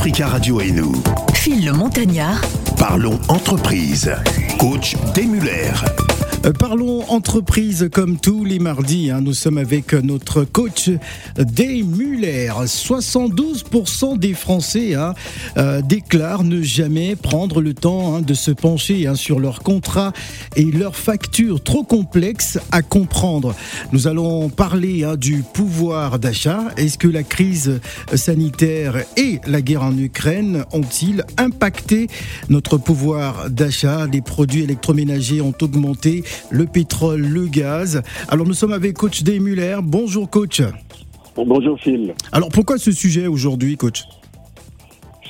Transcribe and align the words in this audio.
Africa 0.00 0.28
Radio 0.28 0.62
et 0.62 0.70
nous. 0.70 0.94
Phil 1.34 1.62
le 1.62 1.72
Montagnard. 1.72 2.40
Parlons 2.78 3.20
entreprise. 3.28 4.10
Coach 4.58 4.96
Muller. 5.26 5.74
Euh, 6.46 6.52
parlons 6.52 7.02
entreprise 7.10 7.90
comme 7.92 8.18
tous 8.18 8.44
les 8.44 8.58
mardis. 8.58 9.10
Hein. 9.10 9.20
nous 9.20 9.34
sommes 9.34 9.58
avec 9.58 9.92
notre 9.92 10.44
coach 10.44 10.90
Day 11.36 11.82
Muller. 11.82 12.50
72% 12.64 14.18
des 14.18 14.32
Français 14.32 14.94
hein, 14.94 15.14
euh, 15.58 15.82
déclarent 15.82 16.44
ne 16.44 16.62
jamais 16.62 17.14
prendre 17.14 17.60
le 17.60 17.74
temps 17.74 18.14
hein, 18.14 18.22
de 18.22 18.32
se 18.32 18.50
pencher 18.50 19.06
sur 19.16 19.38
leurs 19.38 19.62
contrats 19.62 20.12
et 20.56 20.64
leurs 20.64 20.96
factures 20.96 21.62
trop 21.62 21.84
complexes 21.84 22.58
à 22.72 22.80
comprendre. 22.80 23.54
Nous 23.92 24.08
allons 24.08 24.48
parler 24.48 25.04
du 25.18 25.42
pouvoir 25.42 26.18
d'achat. 26.18 26.68
Est-ce 26.78 26.96
que 26.96 27.08
la 27.08 27.22
crise 27.22 27.80
sanitaire 28.14 29.04
et 29.18 29.40
la 29.46 29.60
guerre 29.60 29.82
en 29.82 29.96
Ukraine 29.96 30.64
ont-ils 30.72 31.24
impacté 31.36 32.08
notre 32.48 32.78
pouvoir 32.78 33.50
d'achat? 33.50 34.06
Les 34.06 34.22
produits 34.22 34.62
électroménagers 34.62 35.42
ont 35.42 35.54
augmenté 35.60 36.24
le 36.50 36.66
pétrole, 36.66 37.22
le 37.22 37.46
gaz. 37.46 38.02
Alors 38.28 38.46
nous 38.46 38.54
sommes 38.54 38.72
avec 38.72 38.94
coach 38.94 39.22
Day 39.22 39.38
Muller. 39.38 39.78
Bonjour 39.82 40.28
coach. 40.28 40.62
Bonjour 41.36 41.78
Phil. 41.78 42.14
Alors 42.32 42.48
pourquoi 42.50 42.78
ce 42.78 42.90
sujet 42.92 43.26
aujourd'hui 43.26 43.76
coach? 43.76 44.04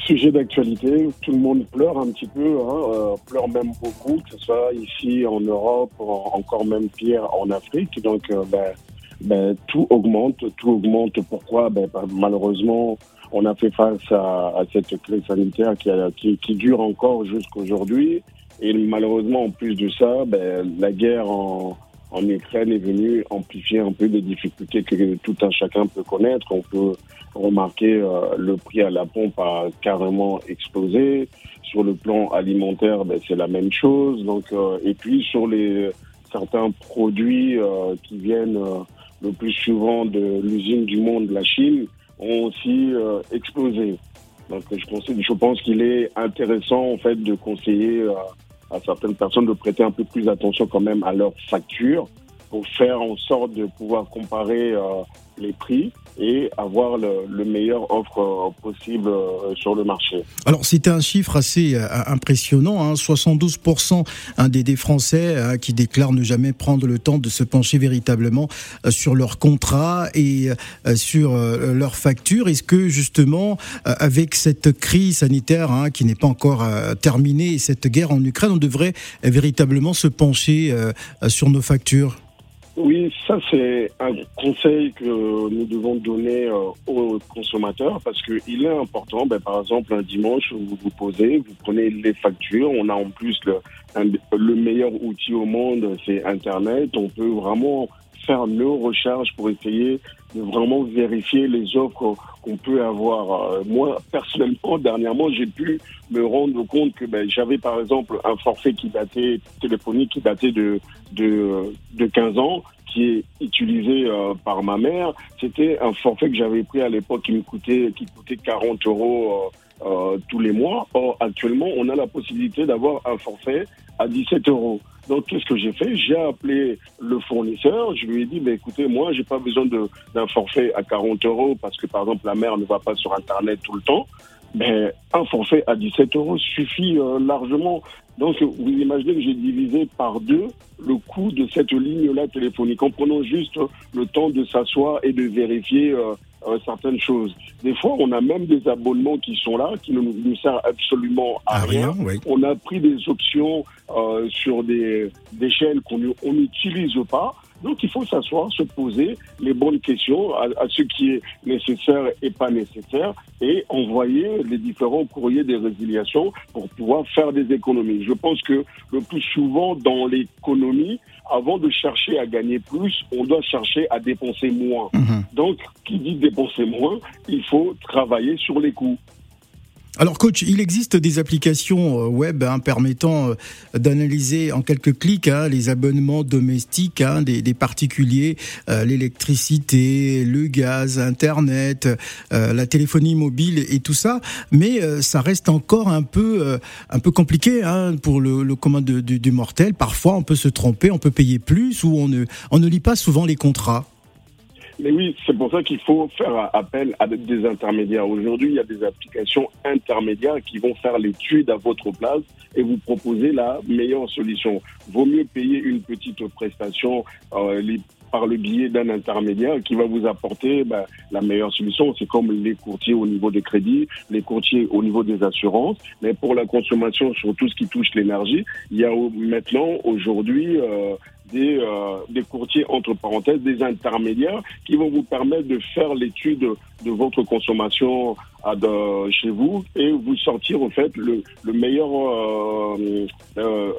Sujet 0.06 0.32
d'actualité, 0.32 1.08
tout 1.20 1.30
le 1.30 1.38
monde 1.38 1.66
pleure 1.66 1.98
un 1.98 2.06
petit 2.10 2.26
peu, 2.26 2.58
hein, 2.58 2.76
euh, 2.94 3.14
pleure 3.26 3.48
même 3.48 3.72
beaucoup, 3.80 4.16
que 4.16 4.30
ce 4.32 4.38
soit 4.38 4.70
ici 4.72 5.24
en 5.26 5.40
Europe, 5.40 5.92
encore 5.98 6.64
même 6.64 6.88
pire 6.88 7.28
en 7.32 7.50
Afrique. 7.50 8.02
Donc 8.02 8.22
euh, 8.30 8.42
ben, 8.50 8.72
ben, 9.20 9.56
tout 9.68 9.86
augmente, 9.90 10.42
tout 10.56 10.70
augmente. 10.70 11.20
Pourquoi? 11.28 11.70
Ben, 11.70 11.88
Malheureusement, 12.12 12.98
on 13.30 13.44
a 13.44 13.54
fait 13.54 13.70
face 13.70 14.00
à, 14.10 14.62
cette 14.72 15.00
crise 15.02 15.22
sanitaire 15.26 15.74
qui, 16.16 16.38
qui 16.38 16.54
dure 16.54 16.80
encore 16.80 17.24
jusqu'aujourd'hui. 17.26 18.22
Et 18.60 18.72
malheureusement, 18.72 19.44
en 19.44 19.50
plus 19.50 19.74
de 19.74 19.88
ça, 19.90 20.24
ben, 20.26 20.76
la 20.78 20.92
guerre 20.92 21.30
en, 21.30 21.78
en 22.10 22.28
Ukraine 22.28 22.72
est 22.72 22.78
venue 22.78 23.24
amplifier 23.30 23.78
un 23.78 23.92
peu 23.92 24.06
les 24.06 24.20
difficultés 24.20 24.82
que 24.82 25.14
tout 25.16 25.36
un 25.42 25.50
chacun 25.50 25.86
peut 25.86 26.02
connaître. 26.02 26.46
On 26.50 26.62
peut 26.62 26.92
remarquer 27.34 27.94
euh, 27.94 28.36
le 28.36 28.56
prix 28.56 28.82
à 28.82 28.90
la 28.90 29.06
pompe 29.06 29.38
a 29.38 29.68
carrément 29.80 30.40
explosé. 30.48 31.28
Sur 31.62 31.84
le 31.84 31.94
plan 31.94 32.28
alimentaire, 32.30 33.04
ben, 33.04 33.18
c'est 33.26 33.36
la 33.36 33.46
même 33.46 33.70
chose. 33.70 34.24
Donc, 34.24 34.52
euh, 34.52 34.78
et 34.84 34.94
puis 34.94 35.22
sur 35.22 35.46
les 35.46 35.90
certains 36.32 36.70
produits 36.72 37.58
euh, 37.58 37.94
qui 38.02 38.18
viennent 38.18 38.58
le 39.22 39.32
plus 39.32 39.52
souvent 39.52 40.04
de 40.04 40.40
l'usine 40.42 40.84
du 40.84 40.98
monde, 40.98 41.30
la 41.30 41.44
Chine, 41.44 41.86
ont 42.18 42.44
aussi 42.44 42.92
explosé. 43.32 43.96
Donc 44.48 44.62
je 44.70 44.86
pense, 44.86 45.04
je 45.06 45.32
pense 45.32 45.62
qu'il 45.62 45.80
est 45.80 46.10
intéressant 46.16 46.92
en 46.92 46.98
fait 46.98 47.14
de 47.16 47.34
conseiller 47.34 48.04
à 48.70 48.80
certaines 48.80 49.14
personnes 49.14 49.46
de 49.46 49.52
prêter 49.52 49.82
un 49.82 49.90
peu 49.90 50.04
plus 50.04 50.28
attention 50.28 50.66
quand 50.66 50.80
même 50.80 51.02
à 51.02 51.12
leurs 51.12 51.34
factures 51.48 52.08
pour 52.50 52.66
faire 52.66 53.00
en 53.00 53.16
sorte 53.16 53.52
de 53.52 53.66
pouvoir 53.66 54.06
comparer 54.06 54.72
euh, 54.72 55.02
les 55.38 55.52
prix 55.52 55.92
et 56.18 56.50
avoir 56.56 56.98
le, 56.98 57.26
le 57.28 57.44
meilleur 57.44 57.90
offre 57.90 58.18
euh, 58.18 58.50
possible 58.62 59.08
euh, 59.08 59.54
sur 59.54 59.74
le 59.74 59.84
marché. 59.84 60.22
Alors 60.46 60.64
c'était 60.64 60.90
un 60.90 61.00
chiffre 61.00 61.36
assez 61.36 61.76
impressionnant, 62.06 62.82
hein, 62.82 62.94
72% 62.94 64.06
hein, 64.36 64.48
des, 64.48 64.76
Français 64.76 65.58
qui 65.60 65.72
déclarent 65.72 66.12
ne 66.12 66.22
jamais 66.22 66.52
prendre 66.52 66.86
le 66.86 66.98
temps 66.98 67.18
de 67.18 67.28
se 67.28 67.42
pencher 67.42 67.78
véritablement 67.78 68.48
sur 68.88 69.14
leur 69.14 69.38
contrat 69.38 70.08
et 70.14 70.50
sur 70.94 71.34
leurs 71.34 71.96
factures. 71.96 72.48
Est-ce 72.48 72.62
que 72.62 72.88
justement 72.88 73.58
avec 73.84 74.36
cette 74.36 74.78
crise 74.78 75.18
sanitaire 75.18 75.72
hein, 75.72 75.90
qui 75.90 76.04
n'est 76.04 76.14
pas 76.14 76.28
encore 76.28 76.64
terminée 77.00 77.54
et 77.54 77.58
cette 77.58 77.88
guerre 77.88 78.12
en 78.12 78.24
Ukraine, 78.24 78.52
on 78.52 78.58
devrait 78.58 78.92
véritablement 79.24 79.92
se 79.92 80.06
pencher 80.06 80.74
sur 81.26 81.50
nos 81.50 81.62
factures? 81.62 82.19
Oui, 82.82 83.12
ça 83.26 83.38
c'est 83.50 83.90
un 84.00 84.12
conseil 84.36 84.92
que 84.92 85.04
nous 85.04 85.64
devons 85.64 85.96
donner 85.96 86.46
euh, 86.46 86.70
aux 86.86 87.18
consommateurs 87.28 88.00
parce 88.04 88.20
qu'il 88.22 88.64
est 88.64 88.78
important, 88.78 89.26
ben, 89.26 89.40
par 89.40 89.60
exemple 89.60 89.94
un 89.94 90.02
dimanche 90.02 90.52
vous 90.52 90.78
vous 90.82 90.90
posez, 90.90 91.38
vous 91.38 91.54
prenez 91.62 91.90
les 91.90 92.14
factures, 92.14 92.70
on 92.70 92.88
a 92.88 92.94
en 92.94 93.10
plus 93.10 93.38
le, 93.44 93.56
le 93.96 94.54
meilleur 94.54 94.90
outil 95.02 95.34
au 95.34 95.44
monde, 95.44 95.96
c'est 96.04 96.24
Internet, 96.24 96.96
on 96.96 97.08
peut 97.08 97.28
vraiment 97.28 97.88
faire 98.26 98.46
nos 98.46 98.76
recherches 98.76 99.34
pour 99.36 99.50
essayer 99.50 100.00
de 100.34 100.40
vraiment 100.42 100.82
vérifier 100.84 101.48
les 101.48 101.76
offres 101.76 102.14
qu'on 102.42 102.56
peut 102.56 102.84
avoir. 102.84 103.52
Euh, 103.52 103.62
moi, 103.66 104.00
personnellement, 104.12 104.78
dernièrement, 104.78 105.30
j'ai 105.30 105.46
pu 105.46 105.80
me 106.10 106.24
rendre 106.24 106.62
compte 106.64 106.94
que 106.94 107.04
ben, 107.04 107.28
j'avais 107.28 107.58
par 107.58 107.80
exemple 107.80 108.20
un 108.24 108.36
forfait 108.36 108.72
qui 108.72 108.88
datait 108.88 109.40
téléphonique 109.60 110.12
qui 110.12 110.20
datait 110.20 110.52
de 110.52 110.80
de, 111.12 111.72
de 111.94 112.06
15 112.06 112.38
ans 112.38 112.62
qui 112.86 113.04
est 113.04 113.24
utilisé 113.40 114.06
euh, 114.06 114.34
par 114.44 114.62
ma 114.62 114.76
mère. 114.76 115.12
C'était 115.40 115.78
un 115.80 115.92
forfait 115.92 116.28
que 116.28 116.36
j'avais 116.36 116.62
pris 116.62 116.82
à 116.82 116.88
l'époque 116.88 117.22
qui 117.22 117.32
me 117.32 117.42
coûtait 117.42 117.92
qui 117.96 118.06
coûtait 118.06 118.36
40 118.36 118.86
euros 118.86 119.32
euh, 119.32 119.56
euh, 119.84 120.18
tous 120.28 120.38
les 120.38 120.52
mois. 120.52 120.86
Or 120.94 121.16
actuellement, 121.20 121.68
on 121.76 121.88
a 121.88 121.94
la 121.94 122.06
possibilité 122.06 122.66
d'avoir 122.66 123.00
un 123.06 123.16
forfait 123.18 123.64
à 123.98 124.06
17 124.08 124.48
euros. 124.48 124.80
Donc, 125.08 125.26
qu'est-ce 125.26 125.44
que 125.44 125.56
j'ai 125.56 125.72
fait 125.72 125.96
J'ai 125.96 126.16
appelé 126.16 126.78
le 127.00 127.18
fournisseur. 127.20 127.94
Je 127.96 128.06
lui 128.06 128.22
ai 128.22 128.26
dit, 128.26 128.40
mais 128.40 128.52
écoutez, 128.52 128.86
moi, 128.86 129.12
j'ai 129.12 129.24
pas 129.24 129.38
besoin 129.38 129.66
d'un 129.66 130.26
forfait 130.28 130.72
à 130.74 130.82
40 130.82 131.24
euros 131.24 131.56
parce 131.60 131.76
que, 131.76 131.86
par 131.86 132.02
exemple, 132.02 132.26
la 132.26 132.34
mère 132.34 132.56
ne 132.56 132.64
va 132.64 132.78
pas 132.78 132.94
sur 132.94 133.12
Internet 133.14 133.58
tout 133.62 133.74
le 133.74 133.80
temps. 133.82 134.06
Mais 134.54 134.92
un 135.12 135.24
forfait 135.24 135.64
à 135.66 135.76
17 135.76 136.14
euros 136.16 136.38
suffit 136.38 136.98
euh, 136.98 137.18
largement. 137.20 137.82
Donc, 138.18 138.40
vous 138.42 138.68
imaginez 138.68 139.14
que 139.14 139.20
j'ai 139.20 139.34
divisé 139.34 139.88
par 139.96 140.20
deux 140.20 140.48
le 140.84 140.96
coût 140.96 141.30
de 141.30 141.46
cette 141.52 141.72
ligne-là 141.72 142.28
téléphonique 142.28 142.82
en 142.82 142.90
prenant 142.90 143.22
juste 143.22 143.58
le 143.94 144.06
temps 144.06 144.30
de 144.30 144.44
s'asseoir 144.44 145.00
et 145.02 145.12
de 145.12 145.22
vérifier 145.24 145.92
euh, 145.92 146.14
euh, 146.46 146.58
certaines 146.64 146.98
choses. 146.98 147.34
Des 147.62 147.74
fois, 147.74 147.96
on 147.98 148.10
a 148.12 148.20
même 148.20 148.46
des 148.46 148.66
abonnements 148.68 149.18
qui 149.18 149.36
sont 149.36 149.56
là, 149.56 149.72
qui 149.82 149.92
ne 149.92 150.00
nous, 150.00 150.36
servent 150.36 150.60
absolument 150.64 151.40
à, 151.46 151.60
rien. 151.60 151.94
On 152.26 152.42
a 152.42 152.54
pris 152.54 152.80
des 152.80 152.96
options 153.08 153.64
euh, 153.90 154.28
sur 154.30 154.62
des, 154.64 155.10
des 155.32 155.50
chaînes 155.50 155.80
qu'on 155.82 155.98
n'utilise 155.98 156.94
pas. 157.10 157.34
Donc 157.62 157.82
il 157.82 157.90
faut 157.90 158.04
s'asseoir, 158.04 158.50
se 158.52 158.62
poser 158.62 159.16
les 159.40 159.54
bonnes 159.54 159.80
questions 159.80 160.34
à, 160.34 160.44
à, 160.44 160.68
ce 160.68 160.82
qui 160.82 161.10
est 161.10 161.22
nécessaire 161.44 162.04
et 162.22 162.30
pas 162.30 162.50
nécessaire 162.50 163.14
et 163.40 163.64
envoyer 163.68 164.42
les 164.44 164.58
différents 164.58 165.04
courriers 165.04 165.44
des 165.44 165.56
résiliations 165.56 166.32
pour 166.52 166.68
pouvoir 166.70 167.06
faire 167.08 167.32
des 167.32 167.52
économies. 167.52 168.04
Je 168.04 168.12
pense 168.12 168.40
que 168.42 168.64
le 168.92 169.00
plus 169.00 169.22
souvent 169.22 169.74
dans 169.74 170.06
l'économie, 170.06 171.00
avant 171.30 171.58
de 171.58 171.70
chercher 171.70 172.18
à 172.18 172.26
gagner 172.26 172.58
plus, 172.58 173.04
on 173.16 173.24
doit 173.24 173.42
chercher 173.42 173.86
à 173.90 174.00
dépenser 174.00 174.50
moins. 174.50 174.90
Mhm. 174.92 175.24
Donc, 175.32 175.58
qui 175.84 175.98
dit 175.98 176.16
dépenser 176.16 176.64
moins, 176.64 176.98
il 177.28 177.42
faut 177.44 177.74
travailler 177.82 178.36
sur 178.36 178.58
les 178.60 178.72
coûts. 178.72 178.98
Alors 180.00 180.16
coach, 180.16 180.40
il 180.40 180.60
existe 180.60 180.96
des 180.96 181.18
applications 181.18 182.00
euh, 182.00 182.06
web 182.06 182.42
hein, 182.42 182.58
permettant 182.58 183.28
euh, 183.28 183.34
d'analyser 183.78 184.50
en 184.50 184.62
quelques 184.62 184.98
clics 184.98 185.28
hein, 185.28 185.46
les 185.46 185.68
abonnements 185.68 186.24
domestiques 186.24 187.02
hein, 187.02 187.20
des, 187.20 187.52
particuliers, 187.52 188.38
euh, 188.70 188.86
l'électricité, 188.86 190.24
le 190.24 190.46
gaz, 190.46 190.98
Internet, 190.98 191.86
la 192.30 192.66
téléphonie 192.66 193.14
mobile 193.14 193.58
et 193.68 193.80
tout 193.80 193.92
ça, 193.92 194.22
mais 194.50 194.80
ça 195.02 195.20
reste 195.20 195.50
encore 195.50 195.88
un 195.88 196.02
peu 196.02 196.58
un 196.88 196.98
peu 196.98 197.10
compliqué 197.10 197.62
pour 198.02 198.20
le, 198.20 198.42
le 198.42 198.54
commun 198.54 198.80
du 198.80 199.32
mortel. 199.32 199.74
Parfois, 199.74 200.14
on 200.14 200.22
peut 200.22 200.36
se 200.36 200.48
tromper, 200.48 200.90
on 200.90 200.98
peut 200.98 201.10
payer 201.10 201.38
plus 201.38 201.84
ou 201.84 201.96
on 201.96 202.08
ne 202.08 202.24
on 202.50 202.58
ne 202.58 202.68
lit 202.68 202.80
pas 202.80 202.96
souvent 202.96 203.26
les 203.26 203.36
contrats. 203.36 203.89
Mais 204.82 204.92
oui, 204.92 205.14
c'est 205.26 205.36
pour 205.36 205.50
ça 205.50 205.62
qu'il 205.62 205.78
faut 205.80 206.08
faire 206.16 206.48
appel 206.54 206.94
à 206.98 207.06
des 207.06 207.46
intermédiaires. 207.46 208.08
Aujourd'hui, 208.08 208.48
il 208.48 208.54
y 208.54 208.58
a 208.58 208.64
des 208.64 208.82
applications 208.82 209.48
intermédiaires 209.64 210.40
qui 210.42 210.58
vont 210.58 210.74
faire 210.76 210.98
l'étude 210.98 211.50
à 211.50 211.56
votre 211.56 211.90
place 211.90 212.22
et 212.56 212.62
vous 212.62 212.78
proposer 212.78 213.32
la 213.32 213.60
meilleure 213.68 214.08
solution. 214.08 214.62
Vaut 214.88 215.04
mieux 215.04 215.24
payer 215.24 215.58
une 215.58 215.82
petite 215.82 216.26
prestation 216.28 217.04
euh, 217.34 217.60
par 218.10 218.26
le 218.26 218.36
biais 218.36 218.68
d'un 218.68 218.88
intermédiaire 218.88 219.62
qui 219.62 219.74
va 219.74 219.84
vous 219.84 220.06
apporter 220.06 220.64
bah, 220.64 220.86
la 221.10 221.20
meilleure 221.20 221.52
solution. 221.52 221.94
C'est 221.98 222.08
comme 222.08 222.32
les 222.42 222.54
courtiers 222.54 222.94
au 222.94 223.06
niveau 223.06 223.30
des 223.30 223.42
crédits, 223.42 223.86
les 224.10 224.22
courtiers 224.22 224.66
au 224.70 224.82
niveau 224.82 225.04
des 225.04 225.22
assurances. 225.22 225.76
Mais 226.02 226.14
pour 226.14 226.34
la 226.34 226.46
consommation, 226.46 227.12
sur 227.14 227.34
tout 227.36 227.48
ce 227.48 227.54
qui 227.54 227.66
touche 227.66 227.88
l'énergie, 227.94 228.44
il 228.70 228.78
y 228.78 228.84
a 228.84 228.90
maintenant, 229.14 229.78
aujourd'hui, 229.84 230.56
euh, 230.56 230.94
des, 231.32 231.58
euh, 231.58 231.98
des 232.08 232.22
courtiers 232.22 232.64
entre 232.68 232.94
parenthèses, 232.94 233.40
des 233.40 233.62
intermédiaires 233.62 234.42
qui 234.64 234.76
vont 234.76 234.90
vous 234.90 235.02
permettre 235.02 235.48
de 235.48 235.58
faire 235.74 235.94
l'étude 235.94 236.46
de 236.84 236.90
votre 236.90 237.22
consommation 237.22 238.16
de, 238.56 239.10
chez 239.10 239.30
vous 239.30 239.64
et 239.76 239.90
vous 239.92 240.16
sortir 240.16 240.62
en 240.62 240.70
fait 240.70 240.96
le, 240.96 241.22
le 241.44 241.52
meilleur 241.52 241.88
euh, 241.88 243.06
euh, 243.36 243.72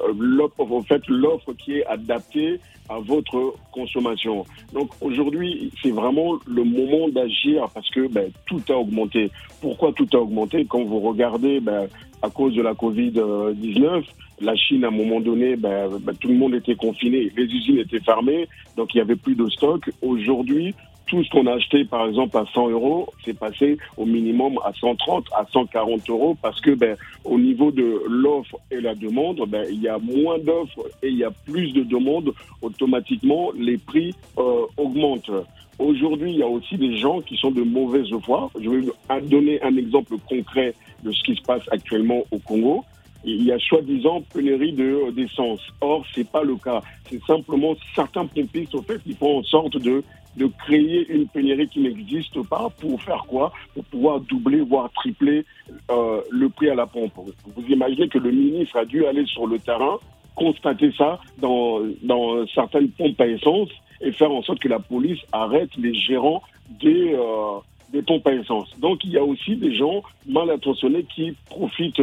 en 0.58 0.82
fait 0.82 1.02
l'offre 1.08 1.52
qui 1.54 1.78
est 1.78 1.86
adaptée 1.86 2.60
à 2.88 2.98
votre 2.98 3.54
consommation. 3.72 4.44
Donc 4.72 4.90
aujourd'hui, 5.00 5.72
c'est 5.82 5.90
vraiment 5.90 6.38
le 6.46 6.64
moment 6.64 7.08
d'agir 7.08 7.66
parce 7.74 7.88
que 7.90 8.06
ben, 8.08 8.30
tout 8.46 8.62
a 8.68 8.74
augmenté. 8.74 9.30
Pourquoi 9.60 9.92
tout 9.92 10.08
a 10.12 10.18
augmenté? 10.18 10.66
Quand 10.68 10.84
vous 10.84 11.00
regardez 11.00 11.60
ben, 11.60 11.88
à 12.22 12.30
cause 12.30 12.54
de 12.54 12.62
la 12.62 12.74
Covid-19, 12.74 14.04
la 14.42 14.56
Chine, 14.56 14.84
à 14.84 14.88
un 14.88 14.90
moment 14.90 15.20
donné, 15.20 15.56
ben, 15.56 15.88
ben, 16.00 16.14
tout 16.16 16.28
le 16.28 16.34
monde 16.34 16.54
était 16.54 16.74
confiné, 16.74 17.32
les 17.36 17.44
usines 17.44 17.78
étaient 17.78 18.00
fermées, 18.00 18.48
donc 18.76 18.94
il 18.94 18.98
n'y 18.98 19.02
avait 19.02 19.16
plus 19.16 19.34
de 19.34 19.48
stock. 19.48 19.90
Aujourd'hui, 20.02 20.74
tout 21.06 21.22
ce 21.22 21.30
qu'on 21.30 21.46
a 21.46 21.54
acheté, 21.54 21.84
par 21.84 22.06
exemple, 22.06 22.36
à 22.38 22.44
100 22.52 22.70
euros, 22.70 23.08
c'est 23.24 23.38
passé 23.38 23.76
au 23.96 24.06
minimum 24.06 24.58
à 24.64 24.72
130, 24.72 25.26
à 25.36 25.46
140 25.52 26.08
euros, 26.10 26.36
parce 26.40 26.60
que 26.60 26.70
ben, 26.70 26.96
au 27.24 27.38
niveau 27.38 27.70
de 27.70 28.02
l'offre 28.08 28.56
et 28.70 28.80
la 28.80 28.94
demande, 28.94 29.40
ben, 29.48 29.66
il 29.70 29.80
y 29.80 29.88
a 29.88 29.98
moins 29.98 30.38
d'offres 30.38 30.88
et 31.02 31.08
il 31.08 31.18
y 31.18 31.24
a 31.24 31.30
plus 31.30 31.72
de 31.72 31.82
demandes. 31.82 32.32
Automatiquement, 32.62 33.52
les 33.56 33.78
prix 33.78 34.14
euh, 34.38 34.66
augmentent. 34.76 35.30
Aujourd'hui, 35.78 36.32
il 36.32 36.38
y 36.38 36.42
a 36.42 36.48
aussi 36.48 36.76
des 36.76 36.96
gens 36.96 37.20
qui 37.20 37.36
sont 37.36 37.50
de 37.50 37.62
mauvaise 37.62 38.08
foi. 38.24 38.50
Je 38.60 38.70
vais 38.70 38.80
vous 38.80 39.28
donner 39.28 39.60
un 39.62 39.76
exemple 39.76 40.14
concret 40.28 40.74
de 41.02 41.10
ce 41.12 41.22
qui 41.24 41.34
se 41.34 41.42
passe 41.42 41.62
actuellement 41.70 42.22
au 42.30 42.38
Congo 42.38 42.84
il 43.24 43.44
y 43.44 43.52
a 43.52 43.58
soi-disant 43.58 44.22
pénurie 44.32 44.72
de 44.72 45.10
d'essence. 45.12 45.60
Or, 45.80 46.04
c'est 46.14 46.28
pas 46.28 46.42
le 46.42 46.56
cas. 46.56 46.82
C'est 47.08 47.22
simplement 47.24 47.74
certains 47.94 48.26
pompistes, 48.26 48.74
au 48.74 48.82
fait, 48.82 49.02
qui 49.02 49.14
font 49.14 49.38
en 49.38 49.42
sorte 49.42 49.76
de 49.78 50.02
de 50.36 50.46
créer 50.64 51.06
une 51.10 51.28
pénurie 51.28 51.68
qui 51.68 51.80
n'existe 51.80 52.42
pas 52.48 52.70
pour 52.80 53.00
faire 53.02 53.24
quoi? 53.28 53.52
Pour 53.74 53.84
pouvoir 53.84 54.20
doubler, 54.20 54.60
voire 54.60 54.90
tripler 54.92 55.44
euh, 55.90 56.20
le 56.30 56.48
prix 56.48 56.70
à 56.70 56.74
la 56.74 56.86
pompe. 56.86 57.12
Vous 57.54 57.66
imaginez 57.68 58.08
que 58.08 58.18
le 58.18 58.30
ministre 58.30 58.78
a 58.78 58.84
dû 58.84 59.04
aller 59.04 59.26
sur 59.26 59.46
le 59.46 59.58
terrain, 59.58 59.98
constater 60.34 60.90
ça 60.96 61.20
dans, 61.38 61.80
dans 62.02 62.46
certaines 62.46 62.88
pompes 62.90 63.20
à 63.20 63.26
essence 63.26 63.68
et 64.00 64.12
faire 64.12 64.32
en 64.32 64.42
sorte 64.42 64.60
que 64.60 64.68
la 64.68 64.78
police 64.78 65.20
arrête 65.32 65.70
les 65.76 65.94
gérants 65.94 66.42
des, 66.80 67.12
euh, 67.14 67.60
des 67.92 68.02
pompes 68.02 68.26
à 68.26 68.32
essence. 68.32 68.70
Donc 68.78 69.04
il 69.04 69.10
y 69.10 69.18
a 69.18 69.24
aussi 69.24 69.56
des 69.56 69.74
gens 69.74 70.02
mal 70.26 70.50
intentionnés 70.50 71.04
qui 71.14 71.36
profitent 71.50 72.00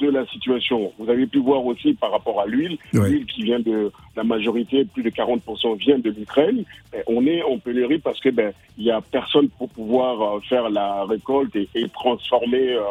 de 0.00 0.10
la 0.10 0.26
situation. 0.26 0.92
Vous 0.98 1.08
avez 1.08 1.26
pu 1.26 1.38
voir 1.38 1.64
aussi 1.64 1.94
par 1.94 2.10
rapport 2.10 2.40
à 2.40 2.46
l'huile, 2.46 2.78
l'huile 2.92 3.26
qui 3.26 3.42
vient 3.42 3.60
de 3.60 3.92
la 4.16 4.24
majorité, 4.24 4.84
plus 4.84 5.02
de 5.02 5.10
40% 5.10 5.76
vient 5.78 5.98
de 5.98 6.10
l'Ukraine. 6.10 6.64
Ben, 6.92 7.02
on 7.06 7.26
est 7.26 7.42
en 7.42 7.58
pénurie 7.58 7.98
parce 7.98 8.20
que 8.20 8.30
ben 8.30 8.52
il 8.78 8.84
y 8.84 8.90
a 8.90 9.00
personne 9.00 9.48
pour 9.50 9.68
pouvoir 9.68 10.22
euh, 10.22 10.40
faire 10.48 10.70
la 10.70 11.04
récolte 11.04 11.54
et, 11.56 11.68
et 11.74 11.88
transformer 11.88 12.74
euh, 12.74 12.82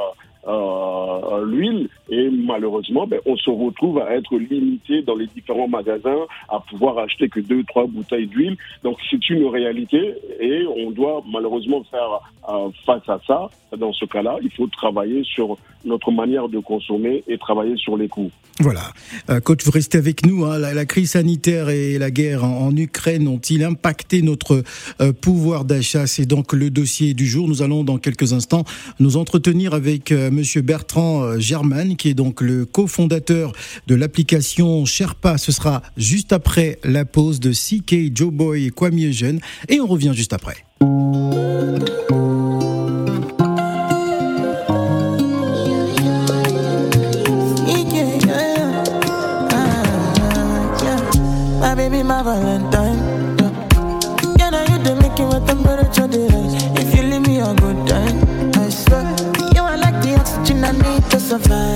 euh, 0.48 1.46
l'huile 1.46 1.90
et 2.10 2.30
malheureusement 2.30 3.06
ben, 3.06 3.20
on 3.26 3.36
se 3.36 3.50
retrouve 3.50 4.00
à 4.00 4.16
être 4.16 4.38
limité 4.38 5.02
dans 5.02 5.16
les 5.16 5.28
différents 5.28 5.68
magasins 5.68 6.26
à 6.48 6.62
pouvoir 6.62 6.98
acheter 6.98 7.28
que 7.28 7.42
deux 7.42 7.62
trois 7.66 7.86
bouteilles 7.86 8.28
d'huile 8.28 8.56
donc 8.82 8.98
c'est 9.10 9.30
une 9.30 9.46
réalité 9.48 10.16
et 10.40 10.66
on 10.66 10.92
doit 10.92 11.22
malheureusement 11.30 11.84
faire 11.84 12.22
euh, 12.48 12.70
face 12.86 13.08
à 13.10 13.20
ça 13.28 13.50
dans 13.76 13.92
ce 13.92 14.06
cas-là 14.06 14.38
il 14.42 14.50
faut 14.52 14.68
travailler 14.68 15.26
sur 15.26 15.58
notre 15.86 16.12
manière 16.12 16.50
de 16.50 16.60
consommer 16.60 17.24
et 17.28 17.38
travailler 17.38 17.76
sur 17.78 17.98
les 17.98 18.08
coûts 18.08 18.32
voilà 18.60 18.92
euh, 19.30 19.40
coach 19.40 19.64
vous 19.64 19.72
restez 19.72 19.98
avec 19.98 20.26
nous 20.26 20.46
hein. 20.46 20.58
la, 20.58 20.86
crise 20.86 21.12
sanitaire 21.12 21.70
et 21.70 21.98
la 21.98 22.12
guerre 22.12 22.44
en, 22.44 22.76
Ukraine 22.76 23.28
ont-ils 23.28 23.64
impacté 23.64 24.22
notre 24.22 24.64
euh, 25.02 25.14
pouvoir 25.14 25.66
d'achat? 25.66 26.08
C'est 26.08 26.26
donc 26.26 26.54
le 26.54 26.70
dossier 26.70 27.14
du 27.14 27.26
jour 27.26 27.48
nous 27.48 27.62
allons 27.62 27.84
dans 27.84 27.98
quelques 27.98 28.34
instants 28.34 28.64
nous 29.00 29.18
entretenir 29.18 29.74
avec 29.74 30.12
Monsieur 30.12 30.62
Bertrand 30.62 31.24
euh, 31.24 31.40
Germain, 31.40 31.96
qui 31.96 32.10
est 32.10 32.14
donc 32.14 32.42
le 32.42 32.66
cofondateur 32.66 33.52
de 33.88 33.96
l'application 33.96 34.86
Sherpa. 34.86 35.38
Ce 35.38 35.52
sera 35.52 35.82
juste 35.98 36.34
après 36.34 36.80
la 36.84 37.06
pause 37.06 37.40
de 37.40 37.52
CK, 37.52 38.16
Joe 38.16 38.32
Boy 38.32 38.66
et 38.66 38.70
Kwame 38.70 39.12
Jeune. 39.12 39.40
Et 39.68 39.80
on 39.80 39.88
revient 39.88 40.12
juste 40.14 40.34
après. 40.34 40.66
my 52.10 52.24
Valentine. 52.24 53.38
Yeah, 54.40 54.50
now 54.50 54.64
you 54.64 54.80
they 54.84 54.96
make 54.96 55.20
it 55.20 55.28
with 55.32 55.46
temperature 55.46 56.08
they 56.08 56.26
rise. 56.34 56.56
If 56.82 56.96
you 56.96 57.04
leave 57.04 57.28
me 57.28 57.40
a 57.40 57.54
good 57.54 57.88
time, 57.88 58.18
I 58.56 58.70
swear. 58.70 59.06
You 59.54 59.62
are 59.62 59.78
like 59.78 60.02
the 60.02 60.16
oxygen 60.20 60.64
I 60.64 60.72
need 60.72 61.04
to 61.12 61.20
survive. 61.20 61.69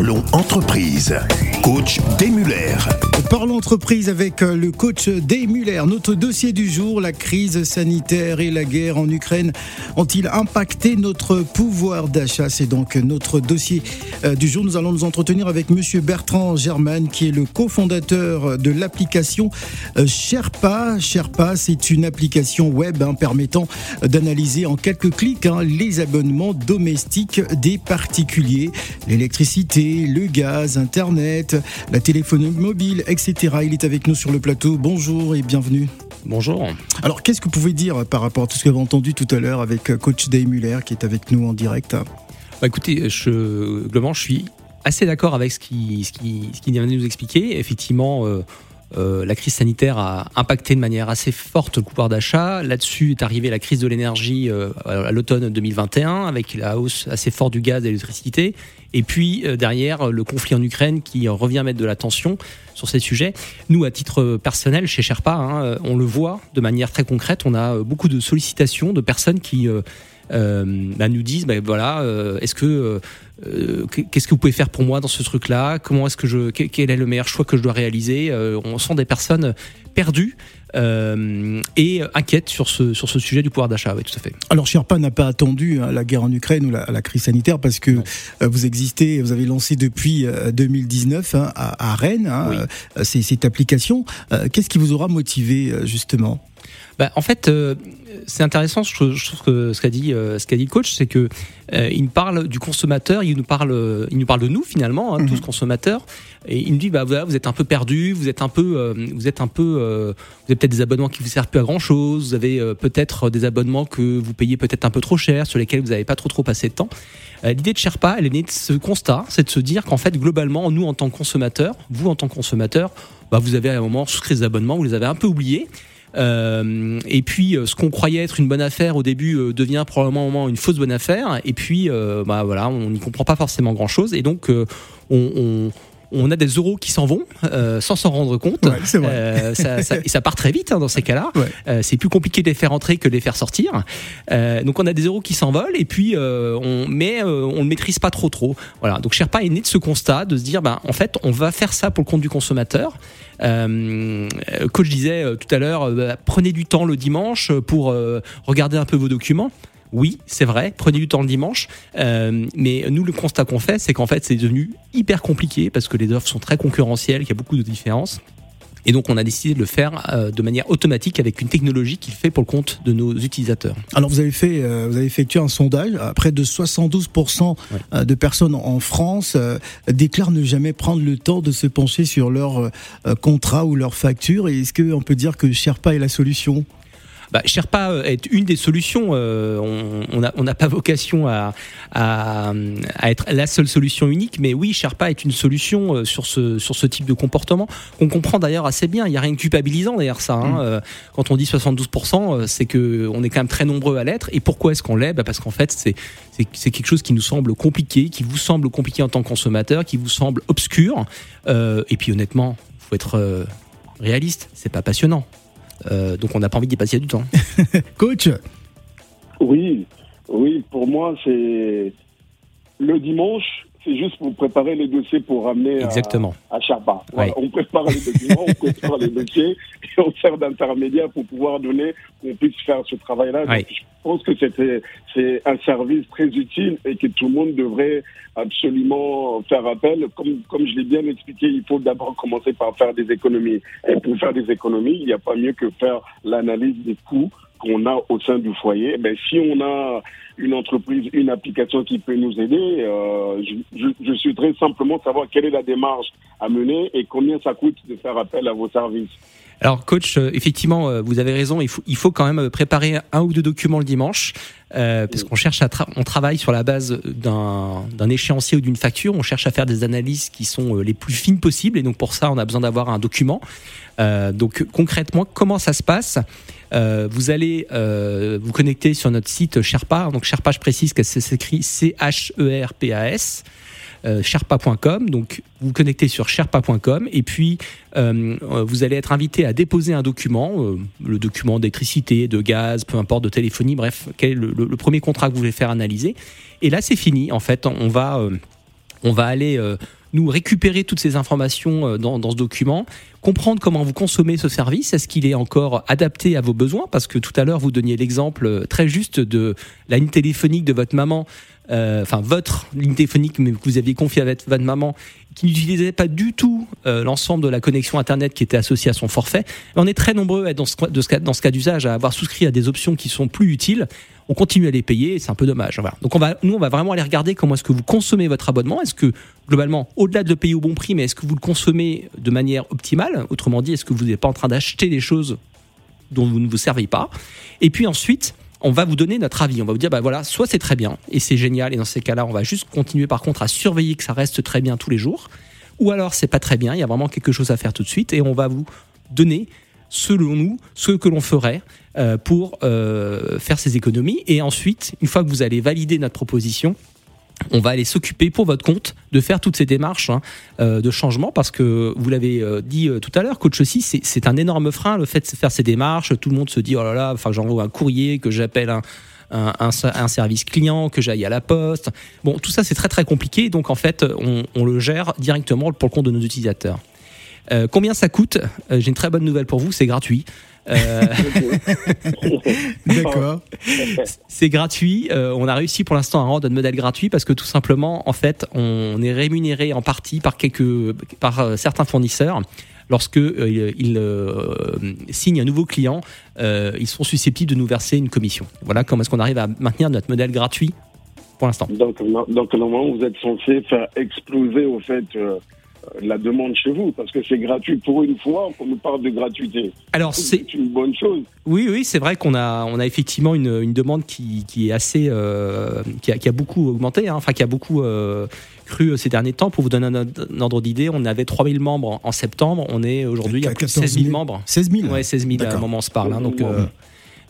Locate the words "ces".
62.88-62.98, 140.88-141.02, 301.00-301.16, 341.84-342.00, 353.58-353.76, 359.56-359.66, 365.50-365.62, 418.96-419.08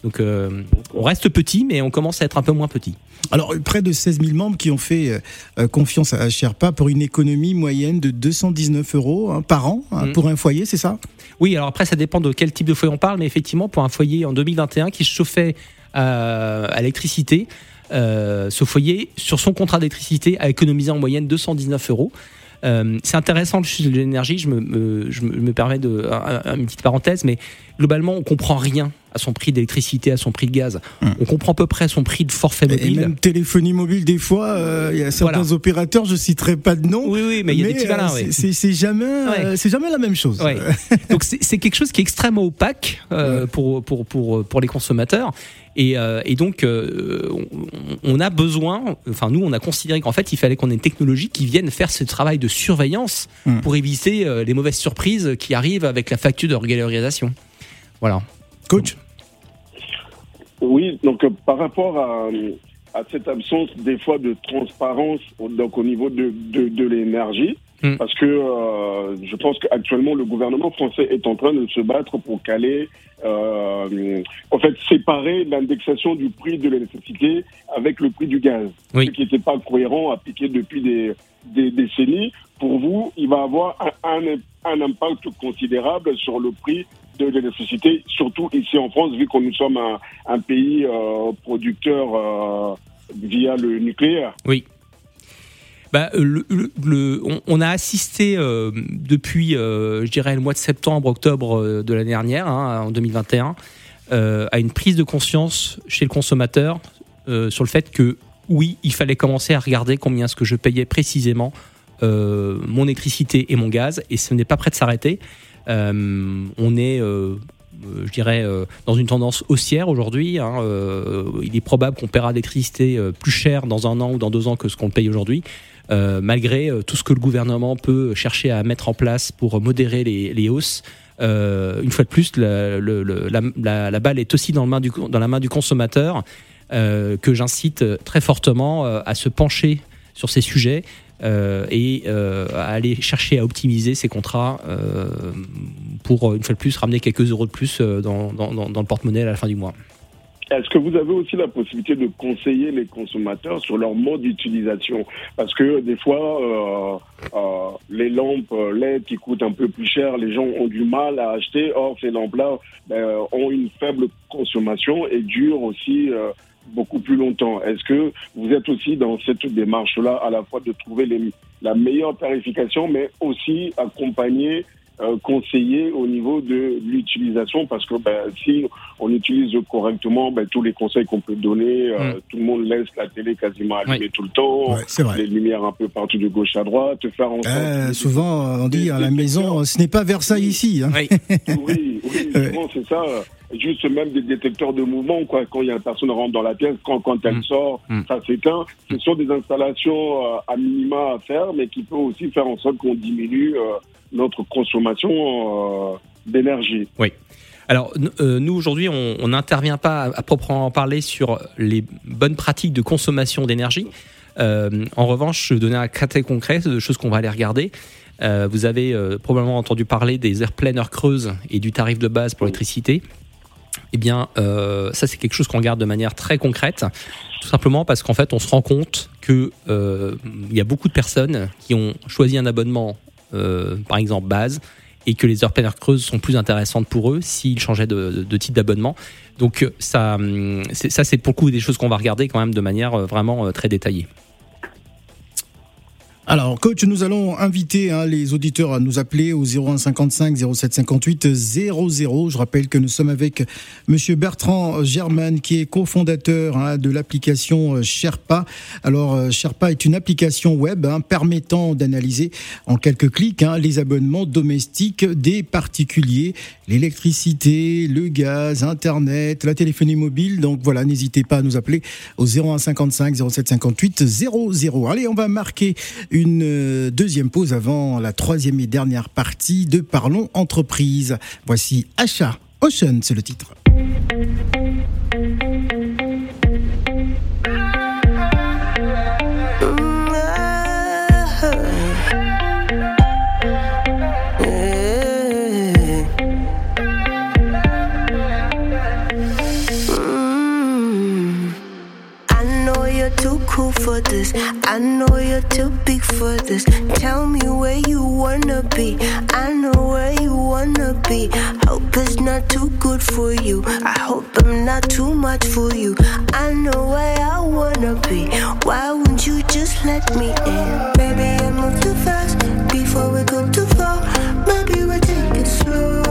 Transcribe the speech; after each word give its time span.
donc 0.03 0.21
euh, 0.21 0.63
on 0.95 1.03
reste 1.03 1.29
petit, 1.29 1.65
mais 1.65 1.83
on 1.83 1.91
commence 1.91 2.23
à 2.23 2.25
être 2.25 2.39
un 2.39 2.43
peu 2.43 2.53
moins 2.53 2.69
petit. 2.69 2.95
Alors, 3.33 3.55
près 3.65 3.83
de 3.83 3.93
16 3.93 4.21
000 4.21 4.35
membres 4.37 4.57
qui 4.57 4.71
ont 4.71 4.79
fait 4.79 5.11
euh, 5.11 5.19
euh, 5.59 5.69
confiance 5.69 6.15
à 6.15 6.29
Sherpa 6.31 6.73
pour 6.73 6.89
une 6.89 7.03
économie 7.03 7.55
moyenne 7.55 8.01
de 8.01 8.11
219 8.11 8.95
euros 8.95 9.31
hein, 9.31 9.43
par 9.43 9.67
an 9.69 9.85
hein, 9.93 10.07
Mm. 10.07 10.13
pour 10.13 10.29
un 10.29 10.37
foyer, 10.37 10.65
c'est 10.65 10.77
ça? 10.79 10.99
Oui, 11.39 11.55
alors 11.57 11.69
après, 11.69 11.85
ça 11.85 11.97
dépend 11.97 12.21
de 12.21 12.33
quel 12.33 12.51
type 12.53 12.67
de 12.67 12.75
foyer 12.75 12.93
on 12.93 12.99
parle, 12.99 13.19
mais 13.19 13.27
effectivement, 13.27 13.69
pour 13.69 13.85
un 13.85 13.89
foyer 13.89 14.25
en 14.25 14.33
2021 14.33 14.91
qui 14.91 15.05
se 15.05 15.11
chauffait 15.13 15.55
à, 15.93 16.65
à 16.65 16.81
l'électricité, 16.81 17.47
euh, 17.93 18.49
ce 18.51 18.65
foyer, 18.65 19.11
sur 19.17 19.39
son 19.41 19.53
contrat 19.53 19.79
d'électricité, 19.79 20.39
a 20.41 20.49
économisé 20.49 20.91
en 20.91 20.99
moyenne 20.99 21.27
219 21.27 21.91
euros. 21.91 22.13
Euh, 22.65 22.99
c'est 23.03 23.17
intéressant 23.17 23.59
le 23.59 23.65
sujet 23.65 23.89
de 23.91 23.97
l'énergie, 23.97 24.39
je 24.39 24.49
me, 24.49 24.61
me- 24.61 25.11
je 25.11 25.23
me, 25.23 25.33
je 25.35 25.41
me 25.41 25.53
permets 25.53 25.79
de, 25.79 26.09
un- 26.11 26.43
un- 26.45 26.57
une 26.57 26.67
petite 26.67 26.83
parenthèse, 26.83 27.25
mais 27.25 27.39
globalement, 27.79 28.15
on 28.15 28.23
comprend 28.23 28.57
rien 28.57 28.93
à 29.13 29.19
son 29.19 29.33
prix 29.33 29.53
d'électricité, 29.53 30.13
à 30.13 30.17
son 30.17 30.33
prix 30.33 30.47
de 30.47 30.53
gaz. 30.53 30.81
On 31.03 31.25
comprend 31.25 31.53
à 31.53 31.55
peu 31.55 31.67
près 31.67 31.89
son 31.89 32.03
prix 32.05 32.25
de 32.25 32.33
forfait 32.33 32.67
Et 32.67 32.69
mobile. 32.69 33.01
même 33.01 33.15
téléphonie 33.17 33.73
mobile, 33.73 34.05
des 34.05 34.19
fois, 34.19 34.49
euh, 34.51 34.91
il 34.93 35.01
y 35.01 35.03
a 35.03 35.11
certains 35.11 35.39
Voilà. 35.39 35.53
opérateurs, 35.53 36.05
je 36.05 36.17
citerai 36.17 36.57
pas 36.57 36.75
de 36.77 36.87
nom. 36.87 37.05
Oui, 37.09 37.21
oui, 37.27 37.43
mais 37.45 37.55
il 37.55 37.61
y 37.61 37.65
a 37.65 37.69
des 37.69 37.75
petits 37.75 37.87
euh, 37.87 37.91
malins, 37.91 38.09
c'est- 38.09 38.47
oui. 38.47 38.55
c'est- 38.55 38.73
jamais, 38.73 39.05
euh, 39.05 39.57
c'est 39.57 39.71
jamais 39.71 39.91
la 39.91 39.99
même 39.99 40.15
chose. 40.17 40.41
Ouais. 40.41 40.57
Donc 41.11 41.25
c'est 41.25 41.59
quelque 41.59 41.75
chose 41.75 41.93
qui 41.93 42.01
est 42.01 42.03
extrêmement 42.03 42.45
opaque 42.45 43.01
euh, 43.13 43.47
pour, 43.47 43.83
pour, 43.83 44.07
pour, 44.07 44.45
pour 44.45 44.61
les 44.61 44.69
consommateurs. 44.69 45.33
Et, 45.77 45.97
euh, 45.97 46.21
et 46.25 46.35
donc, 46.35 46.65
euh, 46.65 47.29
on, 47.31 48.17
on 48.17 48.21
a 48.21 48.29
besoin, 48.29 48.97
enfin 49.09 49.31
nous, 49.31 49.41
on 49.43 49.53
a 49.53 49.61
considéré 49.61 50.01
qu'en 50.01 50.11
fait, 50.13 50.33
il 50.33 50.37
fallait 50.37 50.57
qu'on 50.57 50.69
ait 50.71 50.75
une 50.75 50.81
technologie 50.81 51.29
qui 51.29 51.47
vienne 51.47 51.71
faire 51.71 51.91
ce 51.91 52.03
travail 52.05 52.39
de 52.39 52.49
surveillance 52.49 53.29
Mm. 53.47 53.61
pour 53.61 53.77
éviter 53.77 54.27
euh, 54.27 54.45
les 54.45 54.53
mauvaises 54.53 54.77
surprises 54.77 55.37
qui 55.39 55.55
arrivent 55.55 55.85
avec 55.85 56.11
la 56.11 56.17
facture 56.17 56.49
de 56.49 56.55
régularisation. 56.55 57.33
Voilà. 58.01 58.21
Coach? 58.71 58.97
Oui, 60.61 60.99
donc 61.03 61.25
euh, 61.25 61.31
par 61.45 61.59
rapport 61.59 61.99
à, 61.99 62.29
à 62.95 63.03
cette 63.11 63.27
absence 63.27 63.71
des 63.79 63.99
fois 63.99 64.19
de 64.19 64.37
transparence 64.47 65.21
au- 65.41 65.49
donc 65.49 65.77
au 65.77 65.83
niveau 65.83 66.09
de, 66.11 66.33
de, 66.55 66.69
de 66.69 66.85
l'énergie, 66.87 67.59
Hmm. 67.83 67.97
parce 67.97 68.13
que 68.13 68.27
euh, 68.27 69.17
je 69.25 69.35
pense 69.37 69.59
qu'actuellement 69.59 70.15
le 70.15 70.27
gouvernement 70.27 70.71
français 70.71 71.09
est 71.11 71.27
en 71.27 71.35
train 71.35 71.55
de 71.55 71.67
se 71.69 71.81
battre 71.81 72.19
pour 72.19 72.43
caler, 72.43 72.91
euh, 73.25 74.23
en 74.51 74.59
fait 74.59 74.75
séparer 74.87 75.45
l'indexation 75.45 76.15
du 76.15 76.29
prix 76.29 76.59
de 76.59 76.69
l'électricité 76.69 77.43
avec 77.75 78.01
le 78.01 78.11
prix 78.11 78.27
du 78.27 78.39
gaz, 78.39 78.69
Oui. 78.93 79.07
ce 79.07 79.11
qui 79.13 79.23
n'était 79.23 79.39
pas 79.39 79.59
cohérent, 79.67 80.11
appliqué 80.11 80.49
depuis 80.49 80.83
des, 80.83 81.13
des 81.47 81.71
décennies. 81.71 82.33
Pour 82.59 82.79
vous, 82.81 83.13
il 83.17 83.31
va 83.31 83.45
avoir 83.45 83.77
un, 84.05 84.11
un, 84.11 84.37
un 84.73 84.81
impact 84.83 85.25
considérable 85.41 86.15
sur 86.19 86.39
le 86.39 86.51
prix 86.53 86.85
de 87.27 87.31
l'électricité, 87.31 88.03
surtout 88.07 88.49
ici 88.53 88.79
en 88.79 88.91
France, 88.91 89.17
vu 89.17 89.27
que 89.27 89.39
nous 89.39 89.53
sommes 89.55 89.79
un, 90.27 90.39
pays 90.41 90.85
euh, 90.85 91.33
producteur 91.43 92.15
euh, 92.15 92.75
via 93.23 93.57
le 93.57 93.79
nucléaire. 93.79 94.35
Oui. 94.47 94.65
Bah, 95.93 96.11
euh, 96.15 96.45
on, 97.47 97.61
a 97.61 97.69
assisté 97.69 98.37
depuis, 98.37 99.55
je 99.55 100.09
dirais, 100.09 100.37
le 100.37 100.41
mois 100.41 100.53
de 100.53 100.59
septembre, 100.59 101.09
octobre 101.09 101.83
de 101.83 101.95
l'année 101.95 102.11
dernière, 102.11 102.47
hein, 102.47 102.83
en 102.87 102.91
2021, 102.93 103.57
euh, 104.13 104.47
à 104.53 104.61
une 104.61 104.71
prise 104.71 104.95
de 104.95 105.03
conscience 105.03 105.81
chez 105.89 106.05
le 106.05 106.09
consommateur 106.09 106.81
sur 107.27 107.63
le 107.63 107.69
fait 107.69 107.91
que, 107.91 108.19
oui, 108.49 108.77
il 108.83 108.93
fallait 108.93 109.15
commencer 109.15 109.55
à 109.55 109.61
regarder 109.61 109.97
combien 109.97 110.25
est-ce 110.25 110.35
que 110.35 110.45
je 110.45 110.57
payais 110.57 110.85
précisément 110.85 111.53
mon 112.03 112.85
électricité 112.85 113.53
et 113.53 113.57
mon 113.57 113.69
gaz, 113.69 114.03
et 114.11 114.17
ce 114.17 114.33
n'est 114.33 114.45
pas 114.45 114.57
prêt 114.57 114.71
de 114.71 114.77
s'arrêter. 114.77 115.19
Euh, 115.71 116.45
on 116.59 116.77
est, 116.77 117.01
euh, 117.01 117.37
je 118.05 118.11
dirais, 118.11 118.43
euh, 118.45 118.65
dans 118.87 118.95
une 118.95 119.07
tendance 119.07 119.45
haussière 119.49 119.89
aujourd'hui. 119.89 120.39
hein, 120.39 120.57
il 121.43 121.55
est 121.57 121.61
probable 121.61 121.97
qu'on 121.97 122.09
paiera 122.09 122.31
l'électricité 122.33 122.99
plus 123.19 123.31
cher 123.31 123.67
dans 123.67 123.87
un 123.87 124.01
an 124.01 124.13
ou 124.13 124.19
dans 124.19 124.31
deux 124.31 124.49
ans 124.49 124.57
que 124.57 124.69
ce 124.69 124.77
qu'on 124.77 124.91
paye 124.91 125.09
aujourd'hui. 125.09 125.43
malgré 125.91 126.71
tout 126.87 126.97
ce 126.97 127.03
que 127.03 127.13
le 127.13 127.19
gouvernement 127.21 127.75
peut 127.77 128.15
chercher 128.15 128.51
à 128.53 128.63
mettre 128.63 128.89
en 128.89 128.95
place 128.95 129.33
pour 129.33 129.61
modérer 129.61 130.05
les, 130.05 130.49
hausses. 130.49 130.83
Une 131.21 131.91
fois 131.91 132.05
de 132.05 132.09
plus, 132.09 132.37
la, 132.37 132.79
le- 132.79 133.03
le- 133.03 133.29
la- 133.29 133.41
la- 133.57 133.91
la 133.91 134.01
balle 134.01 134.19
est 134.21 134.33
aussi 134.35 134.53
dans, 134.53 134.67
la 134.67 135.29
main 135.29 135.41
du 135.41 135.49
consommateur, 135.49 136.23
que 136.71 137.35
j'incite 137.35 137.85
très 138.05 138.21
fortement 138.21 138.85
à 138.85 139.15
se 139.17 139.29
pencher 139.29 139.81
sur 140.15 140.31
ces 140.31 140.41
sujets 140.43 140.85
et 141.23 142.05
euh, 142.07 142.49
aller 142.55 142.95
chercher 142.97 143.39
à 143.39 143.45
optimiser 143.45 143.95
ces 143.95 144.09
contrats 144.09 144.61
euh, 144.67 145.33
pour, 146.05 146.35
une 146.35 146.43
fois 146.43 146.55
de 146.55 146.59
plus, 146.59 146.77
ramener 146.77 147.01
quelques 147.01 147.31
euros 147.31 147.47
de 147.47 147.51
plus 147.51 147.81
euh, 147.81 148.01
dans, 148.01 148.33
le 148.33 148.87
porte-monnaie 148.87 149.23
à 149.23 149.27
la 149.27 149.37
fin 149.37 149.47
du 149.47 149.57
mois. 149.57 149.75
est-ce 150.51 150.69
que 150.69 150.79
vous 150.79 150.97
avez 150.97 151.13
aussi 151.13 151.37
la 151.37 151.49
possibilité 151.49 151.95
de 151.95 152.09
conseiller 152.19 152.71
les 152.71 152.87
consommateurs 152.87 153.61
sur 153.61 153.77
leur 153.77 153.95
mode 153.95 154.23
d'utilisation? 154.23 155.07
Parce 155.37 155.55
que 155.55 155.81
des 155.81 155.97
fois, 155.97 156.41
euh, 156.43 156.99
euh, 157.35 157.71
les 157.91 158.09
lampes 158.09 158.55
LED 158.75 159.05
qui 159.05 159.17
coûtent 159.17 159.43
un 159.43 159.53
peu 159.53 159.69
plus 159.69 159.87
cher, 159.87 160.17
les 160.17 160.33
gens 160.33 160.47
ont 160.59 160.69
du 160.69 160.85
mal 160.85 161.19
à 161.19 161.31
acheter. 161.31 161.73
Or, 161.75 161.97
ces 162.01 162.11
lampes-là 162.11 162.59
ben, 162.89 163.19
ont 163.33 163.51
une 163.51 163.69
faible 163.79 164.09
consommation 164.29 165.07
et 165.07 165.21
durent 165.21 165.63
aussi 165.63 166.11
euh, 166.11 166.31
beaucoup 166.71 167.01
plus 167.01 167.17
longtemps. 167.17 167.63
Est-ce 167.63 167.85
que 167.85 168.13
vous 168.35 168.53
êtes 168.53 168.69
aussi 168.69 168.97
dans 168.97 169.19
cette 169.21 169.47
démarche-là 169.47 170.17
à 170.23 170.31
la 170.31 170.43
fois 170.43 170.61
de 170.61 170.73
trouver 170.73 171.09
la 171.63 171.75
meilleure 171.75 172.17
tarification, 172.17 172.89
mais 172.89 173.11
aussi 173.21 173.73
accompagner 173.77 174.65
euh, 175.03 175.17
conseiller 175.23 175.91
au 175.93 176.07
niveau 176.07 176.41
de 176.41 176.79
l'utilisation 176.85 177.67
parce 177.67 177.87
que 177.87 177.95
ben, 177.97 178.25
si 178.45 178.67
on 178.99 179.09
utilise 179.11 179.55
correctement 179.71 180.31
ben, 180.31 180.47
tous 180.47 180.63
les 180.63 180.73
conseils 180.73 181.05
qu'on 181.07 181.21
peut 181.21 181.35
donner, 181.37 181.91
euh, 181.91 181.99
Mm. 182.15 182.21
tout 182.29 182.37
le 182.37 182.43
monde 182.45 182.65
laisse 182.65 182.89
la 182.97 183.09
télé 183.09 183.35
quasiment 183.35 183.77
allumée 183.79 184.09
tout 184.11 184.23
le 184.23 184.29
temps, 184.29 184.75
Ouais, 184.75 184.83
c'est 184.87 185.03
vrai. 185.03 185.19
les 185.19 185.27
lumières 185.27 185.65
un 185.65 185.73
peu 185.73 185.89
partout 185.89 186.19
de 186.19 186.29
gauche 186.29 186.55
à 186.57 186.65
droite, 186.65 187.01
faire 187.17 187.31
en 187.33 187.43
sorte 187.43 187.47
Euh, 187.57 187.93
souvent, 187.93 188.65
on 188.65 188.69
dit 188.69 188.91
à 188.91 188.99
la 188.99 189.11
maison, 189.11 189.65
ce 189.65 189.79
n'est 189.79 189.89
pas 189.89 190.05
Versailles 190.05 190.45
ici. 190.47 190.83
hein. 190.85 190.91
Oui. 190.95 191.09
oui, 191.67 192.01
oui, 192.05 192.59
c'est 192.75 192.87
ça. 192.87 193.03
Juste 193.59 193.85
même 193.91 194.11
des 194.11 194.23
détecteurs 194.23 194.73
de 194.73 194.83
mouvement, 194.83 195.25
quoi. 195.25 195.45
Quand 195.51 195.61
il 195.63 195.67
y 195.69 195.71
a 195.73 195.75
une 195.75 195.81
personne 195.81 196.11
rentre 196.13 196.33
dans 196.33 196.43
la 196.43 196.55
pièce, 196.55 196.77
quand, 196.85 197.01
quand 197.01 197.17
elle 197.25 197.39
Mm. 197.39 197.43
sort, 197.43 197.81
Mm. 197.89 198.01
ça 198.07 198.21
s'éteint. 198.25 198.65
Ce 198.91 198.99
sont 198.99 199.15
des 199.17 199.29
installations 199.31 200.25
euh, 200.25 200.39
à 200.47 200.57
minima 200.57 201.15
à 201.15 201.19
faire, 201.19 201.53
mais 201.53 201.67
qui 201.67 201.83
peut 201.83 201.97
aussi 201.97 202.31
faire 202.31 202.47
en 202.47 202.57
sorte 202.59 202.77
qu'on 202.77 202.95
diminue 202.95 203.55
euh, 203.57 203.75
notre 204.13 204.43
consommation 204.43 205.11
euh, 205.95 205.97
d'énergie. 206.27 206.89
Alors 207.69 207.93
n- 207.97 208.11
euh, 208.21 208.39
nous 208.41 208.55
aujourd'hui, 208.55 208.89
on 208.89 209.29
n'intervient 209.29 209.79
pas 209.79 210.05
à, 210.05 210.19
à 210.19 210.23
proprement 210.23 210.71
parler 210.71 211.01
sur 211.01 211.39
les 211.59 211.85
bonnes 212.05 212.37
pratiques 212.37 212.73
de 212.73 212.83
consommation 212.83 213.47
d'énergie. 213.47 213.87
Euh, 214.39 214.85
en 214.97 215.07
revanche, 215.07 215.49
je 215.49 215.55
vais 215.55 215.61
donner 215.61 215.77
un 215.77 215.89
cas 215.89 216.07
très 216.07 216.23
concret 216.23 216.61
de 216.61 216.79
choses 216.81 216.97
qu'on 216.97 217.11
va 217.11 217.19
aller 217.19 217.29
regarder. 217.29 217.71
Euh, 218.23 218.49
vous 218.51 218.65
avez 218.65 218.95
probablement 219.23 219.59
entendu 219.59 219.85
parler 219.85 220.19
des 220.19 220.43
airplanes 220.43 220.79
heures 220.79 220.91
creuses 220.91 221.35
et 221.49 221.61
du 221.61 221.73
tarif 221.73 221.99
de 221.99 222.09
base 222.09 222.35
pour 222.35 222.47
l'électricité. 222.47 223.03
Eh 223.93 223.99
bien, 223.99 224.29
ça 224.93 225.07
c'est 225.07 225.17
quelque 225.17 225.33
chose 225.35 225.47
qu'on 225.47 225.59
regarde 225.59 225.81
de 225.81 225.85
manière 225.85 226.15
très 226.15 226.39
concrète, 226.39 226.85
tout 227.41 227.49
simplement 227.49 227.85
parce 227.85 228.03
qu'en 228.03 228.15
fait, 228.15 228.33
on 228.33 228.39
se 228.39 228.49
rend 228.49 228.63
compte 228.63 229.11
euh, 229.69 230.17
il 230.51 230.57
y 230.57 230.61
a 230.61 230.65
beaucoup 230.65 230.89
de 230.89 230.93
personnes 230.93 231.49
qui 231.61 231.75
ont 231.75 231.95
choisi 232.07 232.37
un 232.37 232.47
abonnement, 232.47 232.97
par 233.89 233.99
exemple 233.99 234.29
base, 234.29 234.61
et 235.07 235.15
que 235.15 235.27
les 235.27 235.45
heures 235.45 235.53
heures 235.59 235.77
creuses 235.77 236.05
sont 236.05 236.19
plus 236.19 236.37
intéressantes 236.37 236.87
pour 236.87 237.13
eux 237.13 237.21
s'ils 237.23 237.59
changeaient 237.59 237.87
de, 237.87 238.25
de- 238.29 238.37
type 238.37 238.55
d'abonnement. 238.55 238.95
Donc 239.39 239.63
euh, 239.63 239.71
ça, 239.79 240.17
hum, 240.17 240.63
ça 240.73 241.05
c'est 241.05 241.17
pour 241.17 241.33
le 241.33 241.37
coup 241.37 241.51
des 241.51 241.61
choses 241.61 241.79
qu'on 241.79 241.89
va 241.89 241.97
regarder 241.97 242.29
quand 242.29 242.39
même 242.39 242.55
de 242.55 242.61
manière 242.61 242.95
euh, 242.95 243.07
vraiment 243.07 243.47
euh, 243.47 243.53
très 243.53 243.69
détaillée. 243.69 244.07
Alors, 246.33 246.61
coach, 246.61 246.85
nous 246.85 247.03
allons 247.03 247.37
inviter 247.37 247.91
hein, 247.91 248.07
les 248.07 248.35
auditeurs 248.35 248.73
à 248.73 248.79
nous 248.79 249.01
appeler 249.01 249.33
au 249.33 249.43
01 249.43 249.79
55 249.79 250.37
07 250.55 250.75
58 250.75 251.35
00. 251.35 252.31
Je 252.31 252.39
rappelle 252.39 252.69
que 252.69 252.79
nous 252.79 252.87
sommes 252.87 253.09
avec 253.09 253.43
Monsieur 253.89 254.15
Bertrand 254.15 254.85
Germain, 254.85 255.39
qui 255.39 255.61
est 255.61 255.67
cofondateur 255.67 256.57
hein, 256.57 256.79
de 256.79 256.89
l'application 256.89 257.75
euh, 257.75 257.83
Sherpa. 257.83 258.45
Alors, 258.85 259.17
euh, 259.17 259.31
Sherpa 259.33 259.73
est 259.73 259.85
une 259.85 259.97
application 259.97 260.55
web 260.55 260.87
hein, 260.87 261.01
permettant 261.01 261.75
d'analyser 261.75 262.31
en 262.67 262.77
quelques 262.77 263.11
clics 263.11 263.45
les 263.59 263.81
abonnements 263.81 264.25
domestiques 264.25 265.05
des 265.05 265.43
particuliers, 265.43 266.35
l'électricité, 266.69 267.89
le 267.89 268.07
gaz, 268.07 268.63
Internet, 268.63 269.43
la 269.43 269.57
téléphonie 269.57 269.97
mobile. 269.97 270.39
Donc 270.39 270.61
voilà, 270.63 270.85
n'hésitez 270.85 271.25
pas 271.25 271.39
à 271.39 271.43
nous 271.43 271.57
appeler 271.57 271.83
au 272.19 272.25
01 272.25 272.59
55 272.59 273.17
07 273.17 273.49
58 273.49 274.07
00. 274.07 274.87
Allez, 274.87 275.09
on 275.09 275.15
va 275.15 275.27
marquer 275.27 275.75
euh, 276.27 276.91
deuxième 276.91 277.31
pause 277.31 277.53
avant 277.53 277.99
la 277.99 278.13
troisième 278.13 278.61
et 278.61 278.67
dernière 278.67 279.09
partie 279.09 279.67
de 279.67 279.81
Parlons 279.81 280.29
Entreprise. 280.35 281.19
Voici 281.47 281.87
Achat 281.97 282.39
Ocean, 282.61 283.01
c'est 283.03 283.15
le 283.15 283.23
titre. 283.23 283.55
This. 304.11 304.33
I 304.65 304.79
know 304.79 305.17
you're 305.19 305.49
too 305.57 305.71
big 305.87 306.03
for 306.03 306.37
this. 306.37 306.65
Tell 306.95 307.27
me 307.27 307.41
where 307.49 307.81
you 307.89 308.03
wanna 308.05 308.63
be. 308.75 308.99
I 309.31 309.53
know 309.53 309.89
where 309.93 310.13
you 310.21 310.35
wanna 310.35 310.95
be. 311.09 311.31
Hope 311.67 311.97
it's 311.97 312.19
not 312.19 312.49
too 312.49 312.69
good 312.81 313.03
for 313.03 313.33
you. 313.33 313.63
I 313.67 313.97
hope 314.01 314.27
I'm 314.39 314.65
not 314.65 314.83
too 314.91 315.15
much 315.15 315.45
for 315.47 315.73
you. 315.75 315.95
I 316.33 316.53
know 316.53 316.89
where 316.89 317.19
I 317.19 317.41
wanna 317.41 317.95
be. 318.09 318.27
Why 318.65 318.93
won't 318.93 319.27
you 319.27 319.43
just 319.45 319.85
let 319.85 320.05
me 320.17 320.29
in? 320.55 320.93
Maybe 320.99 321.27
I 321.45 321.51
move 321.51 321.81
too 321.81 321.95
fast 322.07 322.39
before 322.69 323.11
we 323.13 323.23
go 323.25 323.49
too 323.51 323.67
far. 323.79 323.97
Maybe 324.47 324.85
we 324.85 324.99
take 324.99 325.37
it 325.43 325.47
slow. 325.47 326.10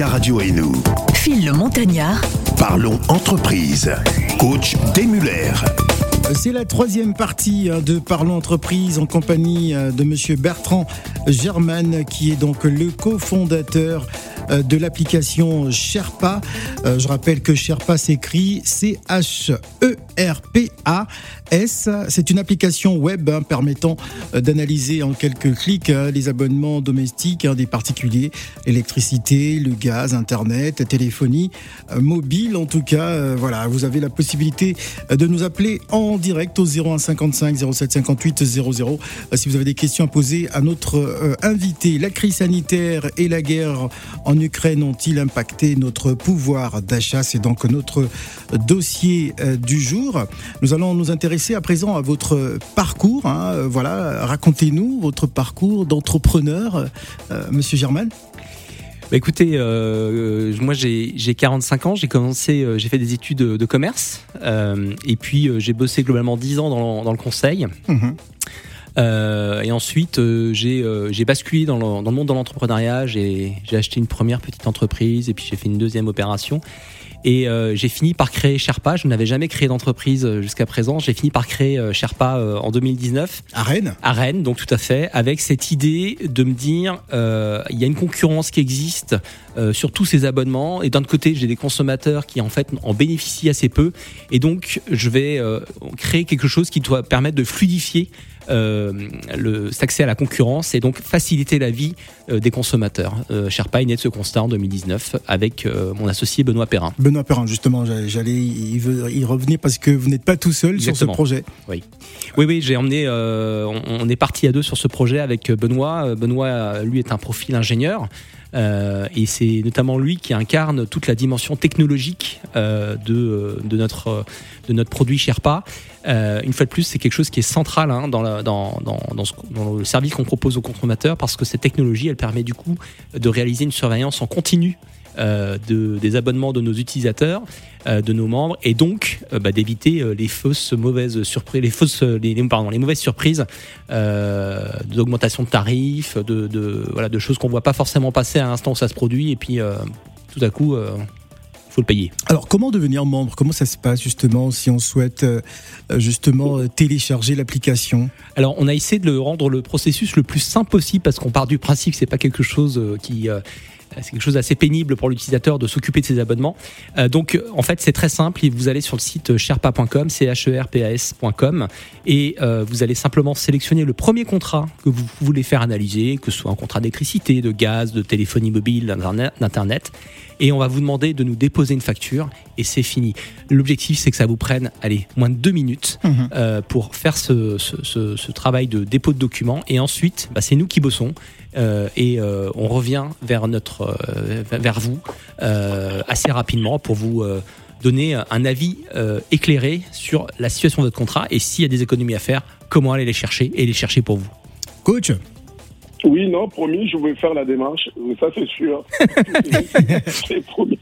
Africa 0.00 0.08
Radio 0.08 0.40
et 0.40 0.50
nous. 0.50 0.72
Phil 1.14 1.44
le 1.44 1.52
Montagnard, 1.52 2.20
Parlons 2.56 2.98
entreprise. 3.08 3.92
Coach 4.38 4.74
Demuller. 4.94 5.52
C'est 6.34 6.52
la 6.52 6.64
troisième 6.64 7.12
partie 7.12 7.68
hein, 7.70 7.80
de 7.84 7.98
Parlons 7.98 8.36
Entreprise 8.36 8.98
en 8.98 9.06
compagnie 9.06 9.74
euh, 9.74 9.90
de 9.90 10.04
Monsieur 10.04 10.36
Bertrand 10.36 10.86
German, 11.26 12.04
qui 12.04 12.30
est 12.30 12.36
donc 12.36 12.64
le 12.64 12.90
cofondateur 12.90 14.06
euh, 14.50 14.62
de 14.62 14.76
l'application 14.76 15.70
Sherpa. 15.70 16.40
Euh, 16.86 16.98
Je 16.98 17.08
rappelle 17.08 17.42
que 17.42 17.54
Sherpa 17.54 17.98
s'écrit 17.98 18.62
C-H-E-R-P-A-S. 21.50 21.88
C'est 22.08 22.30
une 22.30 22.38
application 22.38 22.96
web 22.96 23.28
hein, 23.28 23.42
permettant 23.42 23.96
euh, 24.34 24.40
d'analyser 24.40 25.02
en 25.02 25.12
quelques 25.12 25.54
clics 25.54 25.90
hein, 25.90 26.10
les 26.10 26.28
abonnements 26.28 26.80
domestiques 26.80 27.44
hein, 27.44 27.54
des 27.54 27.66
particuliers, 27.66 28.30
l'électricité, 28.66 29.58
le 29.58 29.72
gaz, 29.72 30.14
Internet, 30.14 30.86
téléphonie 30.88 31.50
euh, 31.92 32.00
mobile. 32.00 32.56
En 32.56 32.66
tout 32.66 32.82
cas, 32.82 33.08
euh, 33.08 33.36
voilà, 33.38 33.66
vous 33.66 33.84
avez 33.84 34.00
la 34.00 34.10
possibilité 34.10 34.76
de 35.10 35.26
nous 35.26 35.42
appeler 35.42 35.80
en 35.90 36.18
direct 36.18 36.58
au 36.58 36.66
01 36.66 36.98
55 36.98 37.56
07 37.72 37.92
58 37.92 38.44
00 38.44 38.98
euh, 39.32 39.36
si 39.36 39.48
vous 39.48 39.56
avez 39.56 39.64
des 39.64 39.74
questions 39.74 40.04
à 40.04 40.08
poser 40.08 40.48
à 40.52 40.60
notre 40.60 41.28
invité. 41.42 41.98
La 41.98 42.10
crise 42.10 42.36
sanitaire 42.36 43.06
et 43.16 43.28
la 43.28 43.42
guerre 43.42 43.88
en 44.24 44.38
Ukraine 44.38 44.82
ont-ils 44.82 45.18
impacté 45.18 45.76
notre 45.76 46.12
pouvoir 46.12 46.82
d'achat? 46.82 47.22
C'est 47.22 47.38
donc 47.38 47.64
notre 47.64 48.08
dossier 48.66 49.34
du 49.66 49.80
jour. 49.80 50.24
Nous 50.62 50.74
allons 50.74 50.94
nous 50.94 51.10
intéresser 51.10 51.39
à 51.54 51.60
présent 51.60 51.96
à 51.96 52.00
votre 52.00 52.58
parcours. 52.76 53.26
hein. 53.26 53.52
Euh, 53.54 53.66
Voilà, 53.68 54.26
racontez-nous 54.26 55.00
votre 55.00 55.26
parcours 55.26 55.86
d'entrepreneur, 55.86 56.86
euh, 57.30 57.44
Monsieur 57.50 57.76
Germain. 57.76 58.06
Bah, 59.10 59.16
écoutez, 59.16 59.52
euh, 59.54 60.54
moi 60.60 60.72
j'ai 60.74 61.12
j'ai 61.16 61.34
45 61.34 61.86
ans, 61.86 61.94
j'ai 61.96 62.06
commencé, 62.06 62.62
euh, 62.62 62.78
j'ai 62.78 62.88
fait 62.88 62.98
des 62.98 63.12
études 63.12 63.38
de, 63.38 63.56
de 63.56 63.66
commerce, 63.66 64.20
euh, 64.42 64.92
et 65.04 65.16
puis 65.16 65.48
euh, 65.48 65.58
j'ai 65.58 65.72
bossé 65.72 66.04
globalement 66.04 66.36
10 66.36 66.60
ans 66.60 66.70
dans, 66.70 66.98
le- 66.98 67.04
dans 67.04 67.10
le 67.12 67.18
conseil. 67.18 67.66
Mhm. 67.88 68.14
Euh, 68.98 69.62
et 69.62 69.72
ensuite, 69.72 70.18
euh, 70.18 70.52
j'ai 70.52 70.82
euh, 70.82 71.10
basculé 71.26 71.64
dans 71.64 71.76
le, 71.76 72.02
dans 72.02 72.10
le 72.10 72.16
monde 72.16 72.28
de 72.28 72.32
l'entrepreneuriat. 72.32 73.06
J'ai 73.06 73.54
j'ai 73.64 73.76
acheté 73.76 74.00
une 74.00 74.06
première 74.06 74.40
petite 74.40 74.66
entreprise 74.66 75.28
et 75.28 75.34
puis 75.34 75.46
j'ai 75.48 75.56
fait 75.56 75.66
une 75.66 75.78
deuxième 75.78 76.08
opération. 76.08 76.60
Et 77.24 77.48
euh, 77.48 77.74
j'ai 77.74 77.88
fini 77.88 78.14
par 78.14 78.30
créer 78.30 78.58
Sherpa. 78.58 78.96
Je 78.96 79.06
n'avais 79.06 79.26
jamais 79.26 79.48
créé 79.48 79.68
d'entreprise 79.68 80.24
euh, 80.24 80.40
jusqu'à 80.40 80.64
présent. 80.64 80.98
J'ai 80.98 81.12
fini 81.12 81.30
par 81.30 81.46
créer 81.46 81.78
euh, 81.78 81.92
Sherpa 81.92 82.36
euh, 82.36 82.56
en 82.56 82.70
2019 82.70 83.42
À 83.52 83.62
Rennes 83.62 83.94
à 84.02 84.12
Rennes, 84.12 84.42
donc 84.42 84.56
tout 84.56 84.72
à 84.72 84.78
fait, 84.78 85.10
avec 85.12 85.40
cette 85.40 85.70
idée 85.70 86.16
de 86.24 86.44
me 86.44 86.52
dire, 86.52 87.02
euh, 87.12 87.62
il 87.70 87.78
y 87.78 87.84
a 87.84 87.86
une 87.86 87.94
concurrence 87.94 88.50
qui 88.50 88.60
existe 88.60 89.16
euh, 89.58 89.72
sur 89.72 89.92
tous 89.92 90.04
ces 90.04 90.24
abonnements, 90.24 90.82
et 90.82 90.90
d'un 90.90 91.02
côté, 91.02 91.34
j'ai 91.34 91.46
des 91.46 91.56
consommateurs 91.56 92.24
qui 92.24 92.40
en 92.40 92.48
fait 92.48 92.68
en 92.82 92.94
bénéficient 92.94 93.50
assez 93.50 93.68
peu, 93.68 93.92
et 94.30 94.38
donc 94.38 94.80
je 94.90 95.10
vais 95.10 95.38
euh, 95.38 95.60
créer 95.96 96.24
quelque 96.24 96.48
chose 96.48 96.70
qui 96.70 96.80
doit 96.80 97.02
permettre 97.02 97.36
de 97.36 97.44
fluidifier 97.44 98.10
euh, 98.50 98.92
le, 99.36 99.70
cet 99.72 99.84
accès 99.84 100.02
à 100.02 100.06
la 100.06 100.14
concurrence 100.14 100.74
et 100.74 100.80
donc 100.80 100.98
faciliter 100.98 101.58
la 101.58 101.70
vie 101.70 101.94
euh, 102.28 102.40
des 102.40 102.50
consommateurs. 102.50 103.14
Euh, 103.30 103.48
Sherpa 103.48 103.82
est 103.82 103.86
né 103.86 103.96
de 103.96 104.00
ce 104.00 104.08
constat 104.08 104.42
en 104.42 104.48
2019 104.48 105.16
avec 105.26 105.66
mon 105.98 106.08
associé 106.08 106.44
Benoît 106.44 106.66
Perrin. 106.66 106.92
Benoît 106.98 107.24
Perrin, 107.24 107.46
justement, 107.46 107.84
j'allais 107.84 108.30
y, 108.32 109.24
revenir 109.24 109.58
parce 109.58 109.78
que 109.78 109.90
vous 109.90 110.08
n'êtes 110.08 110.24
pas 110.24 110.36
tout 110.36 110.52
seul 110.52 110.80
sur 110.80 110.96
ce 110.96 111.04
projet. 111.04 111.44
Oui, 111.68 111.82
oui, 112.36 112.60
j'ai 112.62 112.76
emmené. 112.76 113.08
on, 113.08 113.82
on 113.86 114.08
est 114.08 114.16
parti 114.16 114.46
à 114.46 114.52
deux 114.52 114.62
sur 114.62 114.76
ce 114.76 114.88
projet 114.88 115.20
avec 115.20 115.50
Benoît. 115.52 116.14
Benoît, 116.14 116.82
lui, 116.82 116.98
est 116.98 117.12
un 117.12 117.18
profil 117.18 117.54
ingénieur. 117.54 118.08
euh, 118.54 119.06
et 119.14 119.26
c'est 119.26 119.62
notamment 119.64 119.98
lui 119.98 120.16
qui 120.16 120.34
incarne 120.34 120.86
toute 120.86 121.06
la 121.06 121.14
dimension 121.14 121.56
technologique 121.56 122.40
euh, 122.56 122.96
de, 122.96 123.60
de, 123.62 123.76
notre, 123.76 124.24
de 124.68 124.72
notre 124.72 124.90
produit 124.90 125.18
Sherpa. 125.18 125.64
Euh, 126.06 126.40
une 126.42 126.52
fois 126.52 126.66
de 126.66 126.70
plus, 126.70 126.82
c'est 126.82 126.98
quelque 126.98 127.12
chose 127.12 127.30
qui 127.30 127.40
est 127.40 127.44
central 127.44 127.90
hein, 127.90 128.08
dans, 128.08 128.22
le 128.22 129.84
service 129.84 130.14
qu'on 130.14 130.24
propose 130.24 130.56
aux 130.56 130.62
consommateurs 130.62 131.16
parce 131.16 131.36
que 131.36 131.44
cette 131.44 131.60
technologie, 131.60 132.08
elle 132.08 132.16
permet 132.16 132.42
du 132.42 132.54
coup 132.54 132.76
de 133.14 133.28
réaliser 133.28 133.64
une 133.64 133.72
surveillance 133.72 134.22
en 134.22 134.26
continu 134.26 134.78
euh, 135.18 135.58
de, 135.68 135.98
des 135.98 136.16
abonnements 136.16 136.52
de 136.52 136.60
nos 136.60 136.72
utilisateurs, 136.72 137.42
euh, 137.86 138.00
de 138.00 138.12
nos 138.12 138.26
membres, 138.26 138.56
et 138.62 138.74
donc 138.74 139.20
bah, 139.32 139.52
d'éviter 139.52 140.02
les 140.16 140.28
fausses 140.28 140.72
mauvaises 140.72 141.22
surprises, 141.22 141.62
les 141.62 141.70
fausses, 141.70 142.04
pardon, 142.48 142.70
les 142.70 142.78
mauvaises 142.78 143.00
surprises 143.00 143.44
d'augmentation 143.88 145.42
de 145.42 145.48
tarifs, 145.48 146.16
de, 146.16 146.84
voilà, 146.92 147.08
de 147.08 147.18
choses 147.18 147.38
qu'on 147.38 147.48
voit 147.48 147.62
pas 147.62 147.72
forcément 147.72 148.12
passer 148.12 148.38
à 148.38 148.46
l'instant 148.46 148.72
où 148.72 148.76
ça 148.76 148.88
se 148.88 148.94
produit, 148.94 149.30
et 149.32 149.36
puis 149.36 149.58
tout 150.32 150.44
à 150.44 150.50
coup, 150.50 150.76
euh, 151.70 151.74
faut 151.74 151.80
le 151.80 151.86
payer. 151.86 152.10
Alors, 152.26 152.48
comment 152.48 152.70
devenir 152.70 153.04
membre? 153.04 153.34
Comment 153.36 153.52
ça 153.52 153.66
se 153.66 153.78
passe 153.78 154.02
justement 154.02 154.50
si 154.50 154.70
on 154.70 154.78
souhaite 154.78 155.22
euh, 155.24 155.40
justement 155.96 156.58
euh, 156.58 156.68
télécharger 156.68 157.34
l'application? 157.34 158.10
Alors, 158.36 158.54
on 158.58 158.68
a 158.68 158.74
essayé 158.74 158.98
de 158.98 159.06
le 159.06 159.20
rendre 159.20 159.48
le 159.48 159.62
processus 159.62 160.16
le 160.16 160.22
plus 160.22 160.40
simple 160.40 160.70
possible 160.70 161.02
parce 161.02 161.18
qu'on 161.18 161.30
part 161.30 161.46
du 161.46 161.58
principe 161.58 161.92
que 161.92 161.98
c'est 161.98 162.06
pas 162.06 162.18
quelque 162.18 162.42
chose 162.42 162.78
euh, 162.78 162.96
qui 162.96 163.28
c'est 163.96 164.12
quelque 164.12 164.22
chose 164.22 164.34
d'assez 164.34 164.54
pénible 164.54 164.96
pour 164.96 165.10
l'utilisateur 165.10 165.58
de 165.58 165.66
s'occuper 165.66 166.00
de 166.00 166.06
ses 166.06 166.18
abonnements. 166.18 166.56
Euh, 166.98 167.08
donc, 167.08 167.40
en 167.56 167.62
fait, 167.62 167.80
c'est 167.80 167.92
très 167.92 168.08
simple. 168.08 168.40
Vous 168.52 168.68
allez 168.68 168.80
sur 168.80 168.96
le 168.96 169.00
site 169.00 169.36
sherpa.com, 169.36 170.08
c 170.08 170.26
h 170.26 170.50
e 170.50 170.60
r 170.60 170.68
p 170.68 170.84
a 170.84 170.92
s.com, 170.92 171.66
et 172.06 172.36
euh, 172.40 172.64
vous 172.66 172.82
allez 172.82 172.94
simplement 172.94 173.34
sélectionner 173.34 173.84
le 173.84 173.92
premier 173.92 174.24
contrat 174.24 174.66
que 174.84 174.90
vous 174.90 175.04
voulez 175.20 175.42
faire 175.42 175.62
analyser, 175.62 176.18
que 176.18 176.30
ce 176.30 176.38
soit 176.38 176.50
un 176.50 176.56
contrat 176.56 176.80
d'électricité, 176.80 177.40
de 177.42 177.50
gaz, 177.50 177.92
de 177.92 178.02
téléphonie 178.02 178.50
mobile, 178.50 178.86
d'internet, 178.86 179.92
et 180.40 180.50
on 180.52 180.58
va 180.58 180.66
vous 180.68 180.80
demander 180.80 181.14
de 181.14 181.22
nous 181.22 181.36
déposer 181.36 181.74
une 181.74 181.80
facture, 181.80 182.28
et 182.58 182.64
c'est 182.64 182.82
fini. 182.82 183.14
L'objectif, 183.50 183.98
c'est 183.98 184.10
que 184.10 184.16
ça 184.16 184.26
vous 184.26 184.36
prenne, 184.36 184.70
allez, 184.82 185.06
moins 185.16 185.28
de 185.30 185.34
deux 185.36 185.50
minutes 185.52 185.98
euh, 186.34 186.60
pour 186.62 186.94
faire 186.96 187.16
ce, 187.16 187.58
ce- 187.58 187.82
ce- 187.84 188.16
ce 188.16 188.32
travail 188.32 188.66
de 188.66 188.84
dépôt 188.84 189.12
de 189.12 189.18
documents. 189.18 189.60
Et 189.68 189.78
ensuite, 189.78 190.28
bah, 190.34 190.40
c'est 190.40 190.56
nous 190.56 190.66
qui 190.66 190.80
bossons. 190.80 191.14
euh, 191.56 191.88
et 191.96 192.20
euh, 192.20 192.48
on 192.54 192.68
revient 192.68 193.06
vers, 193.22 193.48
notre, 193.48 193.96
vers 194.52 194.78
vous 194.80 194.98
assez 195.40 196.30
rapidement 196.30 196.78
pour 196.78 196.94
vous 196.94 197.24
donner 197.82 198.14
un 198.14 198.44
avis 198.44 198.78
euh, 198.94 199.20
éclairé 199.32 199.80
sur 199.90 200.26
la 200.38 200.48
situation 200.50 200.82
de 200.82 200.86
votre 200.88 200.98
contrat 200.98 201.26
et 201.30 201.38
s'il 201.38 201.62
y 201.62 201.64
a 201.64 201.68
des 201.68 201.82
économies 201.82 202.14
à 202.14 202.18
faire, 202.18 202.42
comment 202.68 202.92
aller 202.92 203.06
les 203.06 203.12
chercher 203.14 203.50
et 203.54 203.64
les 203.66 203.72
chercher 203.72 204.02
pour 204.02 204.18
vous. 204.18 204.28
Coach 204.84 205.12
Oui, 206.04 206.28
non, 206.28 206.48
promis, 206.48 206.88
je 206.88 206.96
vais 206.98 207.14
faire 207.14 207.34
la 207.34 207.44
démarche. 207.44 207.88
Ça, 208.18 208.28
c'est 208.34 208.46
sûr. 208.48 208.84
c'est 210.06 210.44
promis. 210.46 210.78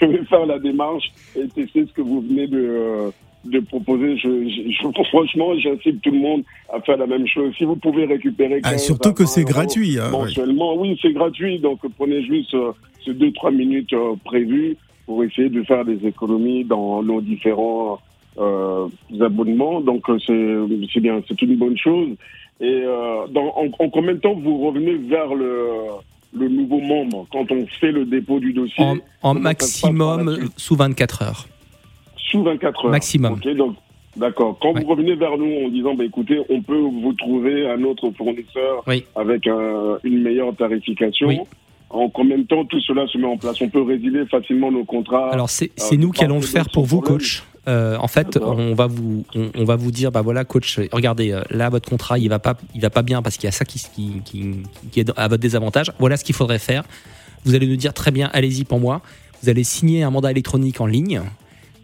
Je 0.00 0.06
vais 0.06 0.24
faire 0.24 0.46
la 0.46 0.58
démarche 0.58 1.10
et 1.36 1.46
tester 1.48 1.86
ce 1.86 1.92
que 1.92 2.02
vous 2.02 2.20
venez 2.22 2.46
de, 2.46 2.58
euh, 2.58 3.10
de 3.44 3.60
proposer. 3.60 4.16
Je, 4.16 4.28
je- 4.48 4.70
je- 4.70 5.02
franchement, 5.08 5.58
j'incite 5.58 6.00
tout 6.02 6.10
le 6.10 6.18
monde 6.18 6.42
à 6.72 6.80
faire 6.80 6.96
la 6.96 7.06
même 7.06 7.26
chose. 7.26 7.54
Si 7.56 7.64
vous 7.64 7.76
pouvez 7.76 8.04
récupérer. 8.06 8.60
Ah, 8.62 8.70
15 8.72 8.84
surtout 8.84 9.12
que 9.12 9.22
20 9.24 9.26
c'est 9.28 9.44
gratuit, 9.44 9.98
hein, 9.98 10.10
mensuellement, 10.10 10.74
oui, 10.76 10.98
c'est 11.02 11.12
gratuit. 11.12 11.58
Donc, 11.58 11.80
prenez 11.98 12.22
juste 12.22 12.54
euh, 12.54 12.72
ces 13.04 13.12
2-3 13.12 13.54
minutes 13.54 13.92
euh, 13.92 14.14
prévues 14.24 14.76
pour 15.06 15.24
essayer 15.24 15.48
de 15.48 15.62
faire 15.64 15.84
des 15.84 16.06
économies 16.06 16.64
dans 16.64 17.02
nos 17.02 17.20
différents 17.20 17.98
euh, 18.38 18.86
abonnements. 19.20 19.80
Donc, 19.80 20.08
euh, 20.08 20.18
c'est 20.26 20.88
c'est 20.92 21.00
bien, 21.00 21.20
c'est 21.28 21.40
une 21.42 21.56
bonne 21.56 21.76
chose. 21.76 22.10
Et 22.60 22.82
euh, 22.84 23.26
dans, 23.28 23.54
en, 23.56 23.66
en 23.78 23.88
combien 23.90 24.12
de 24.14 24.18
temps 24.20 24.34
vous 24.34 24.58
revenez 24.66 24.94
vers 24.94 25.34
le, 25.34 25.66
le 26.34 26.48
nouveau 26.48 26.78
membre 26.80 27.26
quand 27.32 27.50
on 27.50 27.66
fait 27.80 27.90
le 27.92 28.04
dépôt 28.04 28.38
du 28.38 28.52
dossier? 28.52 28.84
En, 29.22 29.34
maximum 29.34 30.50
sous 30.56 30.76
24 30.76 31.22
heures. 31.22 31.46
Sous 32.16 32.42
24 32.42 32.84
heures. 32.84 32.90
Maximum. 32.90 33.40
Donc 33.56 33.74
d'accord. 34.16 34.58
Quand 34.60 34.72
Ouais. 34.74 34.82
vous 34.82 34.88
revenez 34.90 35.14
vers 35.14 35.38
nous 35.38 35.66
en 35.66 35.68
disant, 35.70 35.94
bah, 35.94 36.04
écoutez, 36.04 36.38
on 36.50 36.60
peut 36.62 36.76
vous 36.78 37.12
trouver 37.14 37.68
un 37.70 37.82
autre 37.84 38.10
fournisseur 38.16 38.82
Oui. 38.86 39.04
avec 39.16 39.46
un- 39.46 39.98
une 40.04 40.22
meilleure 40.22 40.54
tarification. 40.54 41.28
Oui. 41.28 41.38
En 41.92 42.08
combien 42.08 42.38
de 42.38 42.44
temps 42.44 42.64
tout 42.66 42.80
cela 42.82 43.06
se 43.08 43.18
met 43.18 43.26
en 43.26 43.36
place? 43.36 43.60
On 43.62 43.68
peut 43.68 43.82
résilier 43.82 44.24
facilement 44.26 44.70
nos 44.70 44.84
contrats. 44.84 45.30
Alors 45.32 45.50
c'est 45.50 45.70
euh, 45.92 45.96
nous 45.96 46.10
qui 46.12 46.22
allons 46.24 46.36
le 46.36 46.42
faire 46.46 46.68
pour 46.72 46.84
vous, 46.84 47.00
problème. 47.00 47.18
coach. 47.18 47.42
Euh, 47.68 47.96
en 47.98 48.08
fait, 48.08 48.38
on 48.38 48.74
va 48.74 48.86
vous 48.86 49.24
on, 49.34 49.50
on 49.54 49.64
va 49.64 49.76
vous 49.76 49.90
dire 49.90 50.10
bah 50.10 50.22
voilà, 50.22 50.44
coach, 50.44 50.80
regardez 50.92 51.32
euh, 51.32 51.42
là 51.50 51.68
votre 51.68 51.88
contrat 51.88 52.18
il 52.18 52.28
va 52.28 52.38
pas 52.38 52.56
il 52.74 52.80
va 52.80 52.88
pas 52.88 53.02
bien 53.02 53.20
parce 53.20 53.36
qu'il 53.36 53.44
y 53.44 53.48
a 53.48 53.52
ça 53.52 53.66
qui 53.66 53.82
qui, 53.94 54.22
qui, 54.24 54.62
qui 54.90 55.00
est 55.00 55.12
à 55.16 55.28
votre 55.28 55.42
désavantage. 55.42 55.92
Voilà 55.98 56.16
ce 56.16 56.24
qu'il 56.24 56.34
faudrait 56.34 56.58
faire. 56.58 56.84
Vous 57.44 57.54
allez 57.54 57.66
nous 57.66 57.76
dire 57.76 57.94
très 57.94 58.10
bien, 58.10 58.30
allez-y 58.32 58.64
pour 58.64 58.80
moi. 58.80 59.02
Vous 59.42 59.48
allez 59.48 59.64
signer 59.64 60.02
un 60.02 60.10
mandat 60.10 60.30
électronique 60.30 60.80
en 60.80 60.86
ligne, 60.86 61.22